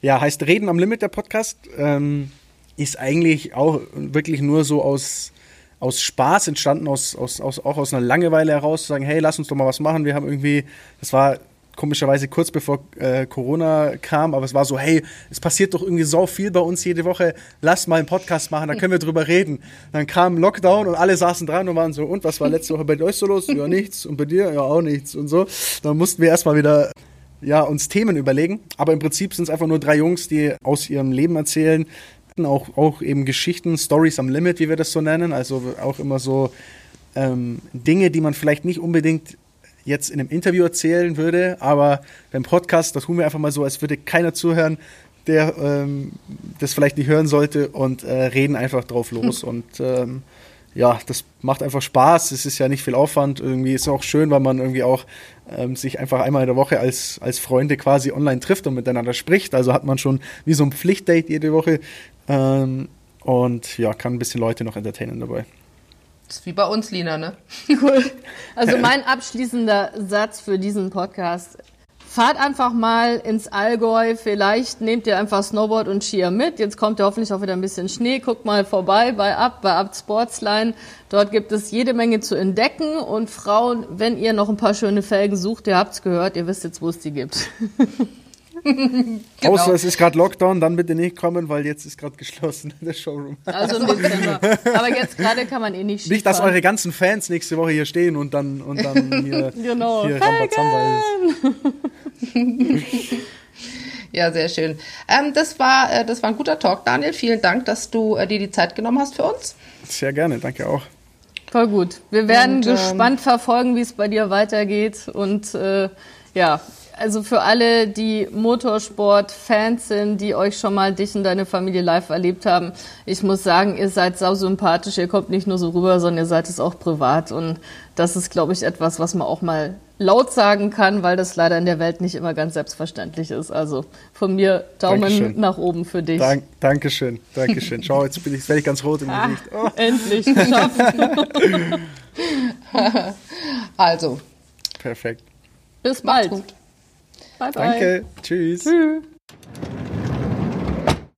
[0.00, 1.58] ja, heißt Reden am Limit der Podcast.
[1.76, 2.32] Ähm,
[2.78, 5.32] ist eigentlich auch wirklich nur so aus,
[5.80, 9.38] aus Spaß entstanden, aus, aus, aus, auch aus einer Langeweile heraus, zu sagen, hey, lass
[9.38, 10.06] uns doch mal was machen.
[10.06, 10.64] Wir haben irgendwie,
[10.98, 11.38] das war
[11.76, 16.02] komischerweise kurz bevor äh, Corona kam, aber es war so, hey, es passiert doch irgendwie
[16.02, 19.28] so viel bei uns jede Woche, lass mal einen Podcast machen, da können wir drüber
[19.28, 19.60] reden.
[19.92, 22.84] Dann kam Lockdown und alle saßen dran und waren so, und was war letzte Woche
[22.84, 23.46] bei euch so los?
[23.46, 24.06] Ja, nichts.
[24.06, 24.52] Und bei dir?
[24.52, 25.14] Ja, auch nichts.
[25.14, 25.46] Und so.
[25.82, 26.90] Dann mussten wir erstmal wieder
[27.40, 28.60] ja, uns Themen überlegen.
[28.76, 31.86] Aber im Prinzip sind es einfach nur drei Jungs, die aus ihrem Leben erzählen.
[32.42, 35.32] Auch, auch eben Geschichten, Stories am Limit, wie wir das so nennen.
[35.32, 36.50] Also auch immer so
[37.14, 39.38] ähm, Dinge, die man vielleicht nicht unbedingt
[39.86, 43.64] jetzt in einem Interview erzählen würde, aber beim Podcast, da tun wir einfach mal so,
[43.64, 44.78] als würde keiner zuhören,
[45.26, 46.12] der ähm,
[46.58, 49.42] das vielleicht nicht hören sollte und äh, reden einfach drauf los.
[49.42, 49.48] Hm.
[49.48, 50.22] Und ähm,
[50.74, 52.32] ja, das macht einfach Spaß.
[52.32, 53.40] Es ist ja nicht viel Aufwand.
[53.40, 55.06] Irgendwie ist es auch schön, weil man irgendwie auch
[55.50, 59.14] ähm, sich einfach einmal in der Woche als, als Freunde quasi online trifft und miteinander
[59.14, 59.54] spricht.
[59.54, 61.80] Also hat man schon wie so ein Pflichtdate jede Woche.
[62.28, 62.88] Ähm,
[63.22, 65.46] und ja, kann ein bisschen Leute noch entertainen dabei.
[66.26, 67.36] Das ist wie bei uns, Lina, ne?
[67.68, 68.04] Cool.
[68.54, 71.58] Also mein abschließender Satz für diesen Podcast
[72.16, 74.16] fahrt einfach mal ins Allgäu.
[74.16, 76.58] Vielleicht nehmt ihr einfach Snowboard und Skier mit.
[76.58, 78.20] Jetzt kommt ja hoffentlich auch wieder ein bisschen Schnee.
[78.20, 80.72] Guckt mal vorbei bei Abt, bei Abt Sportsline.
[81.10, 82.96] Dort gibt es jede Menge zu entdecken.
[82.96, 86.64] Und Frauen, wenn ihr noch ein paar schöne Felgen sucht, ihr habt's gehört, ihr wisst
[86.64, 87.50] jetzt, wo es die gibt.
[88.66, 89.54] genau.
[89.54, 92.92] Außer es ist gerade Lockdown, dann bitte nicht kommen, weil jetzt ist gerade geschlossen der
[92.92, 93.36] Showroom.
[93.44, 94.40] Also im Dezember.
[94.74, 97.86] Aber jetzt gerade kann man eh nicht Nicht, dass eure ganzen Fans nächste Woche hier
[97.86, 100.06] stehen und dann, und dann hier, genau.
[100.06, 101.00] hier Rambazamba
[102.32, 102.34] ist.
[104.12, 104.78] Ja, sehr schön.
[105.08, 107.12] Ähm, das, war, äh, das war ein guter Talk, Daniel.
[107.12, 109.56] Vielen Dank, dass du äh, dir die Zeit genommen hast für uns.
[109.86, 110.80] Sehr gerne, danke auch.
[111.50, 112.00] Voll gut.
[112.10, 115.08] Wir werden und, ähm, gespannt verfolgen, wie es bei dir weitergeht.
[115.08, 115.90] Und äh,
[116.32, 116.60] ja,
[116.98, 122.08] also für alle, die Motorsport-Fans sind, die euch schon mal dich und deine Familie live
[122.08, 122.72] erlebt haben,
[123.04, 126.26] ich muss sagen, ihr seid sau sympathisch, ihr kommt nicht nur so rüber, sondern ihr
[126.26, 127.32] seid es auch privat.
[127.32, 127.58] Und
[127.94, 131.58] das ist, glaube ich, etwas, was man auch mal laut sagen kann, weil das leider
[131.58, 133.50] in der Welt nicht immer ganz selbstverständlich ist.
[133.50, 135.40] Also von mir Daumen Dankeschön.
[135.40, 136.18] nach oben für dich.
[136.18, 137.82] Dank, Dankeschön, Dankeschön.
[137.82, 139.44] Schau, jetzt bin ich, werde ich ganz rot im ah, Gesicht.
[139.52, 139.68] Oh.
[139.76, 140.80] Endlich geschafft.
[143.76, 144.20] also.
[144.78, 145.22] Perfekt.
[145.82, 146.32] Bis bald.
[147.38, 147.52] Bye, bye.
[147.52, 148.04] Danke.
[148.22, 148.64] Tschüss.
[148.64, 149.02] Tschüss.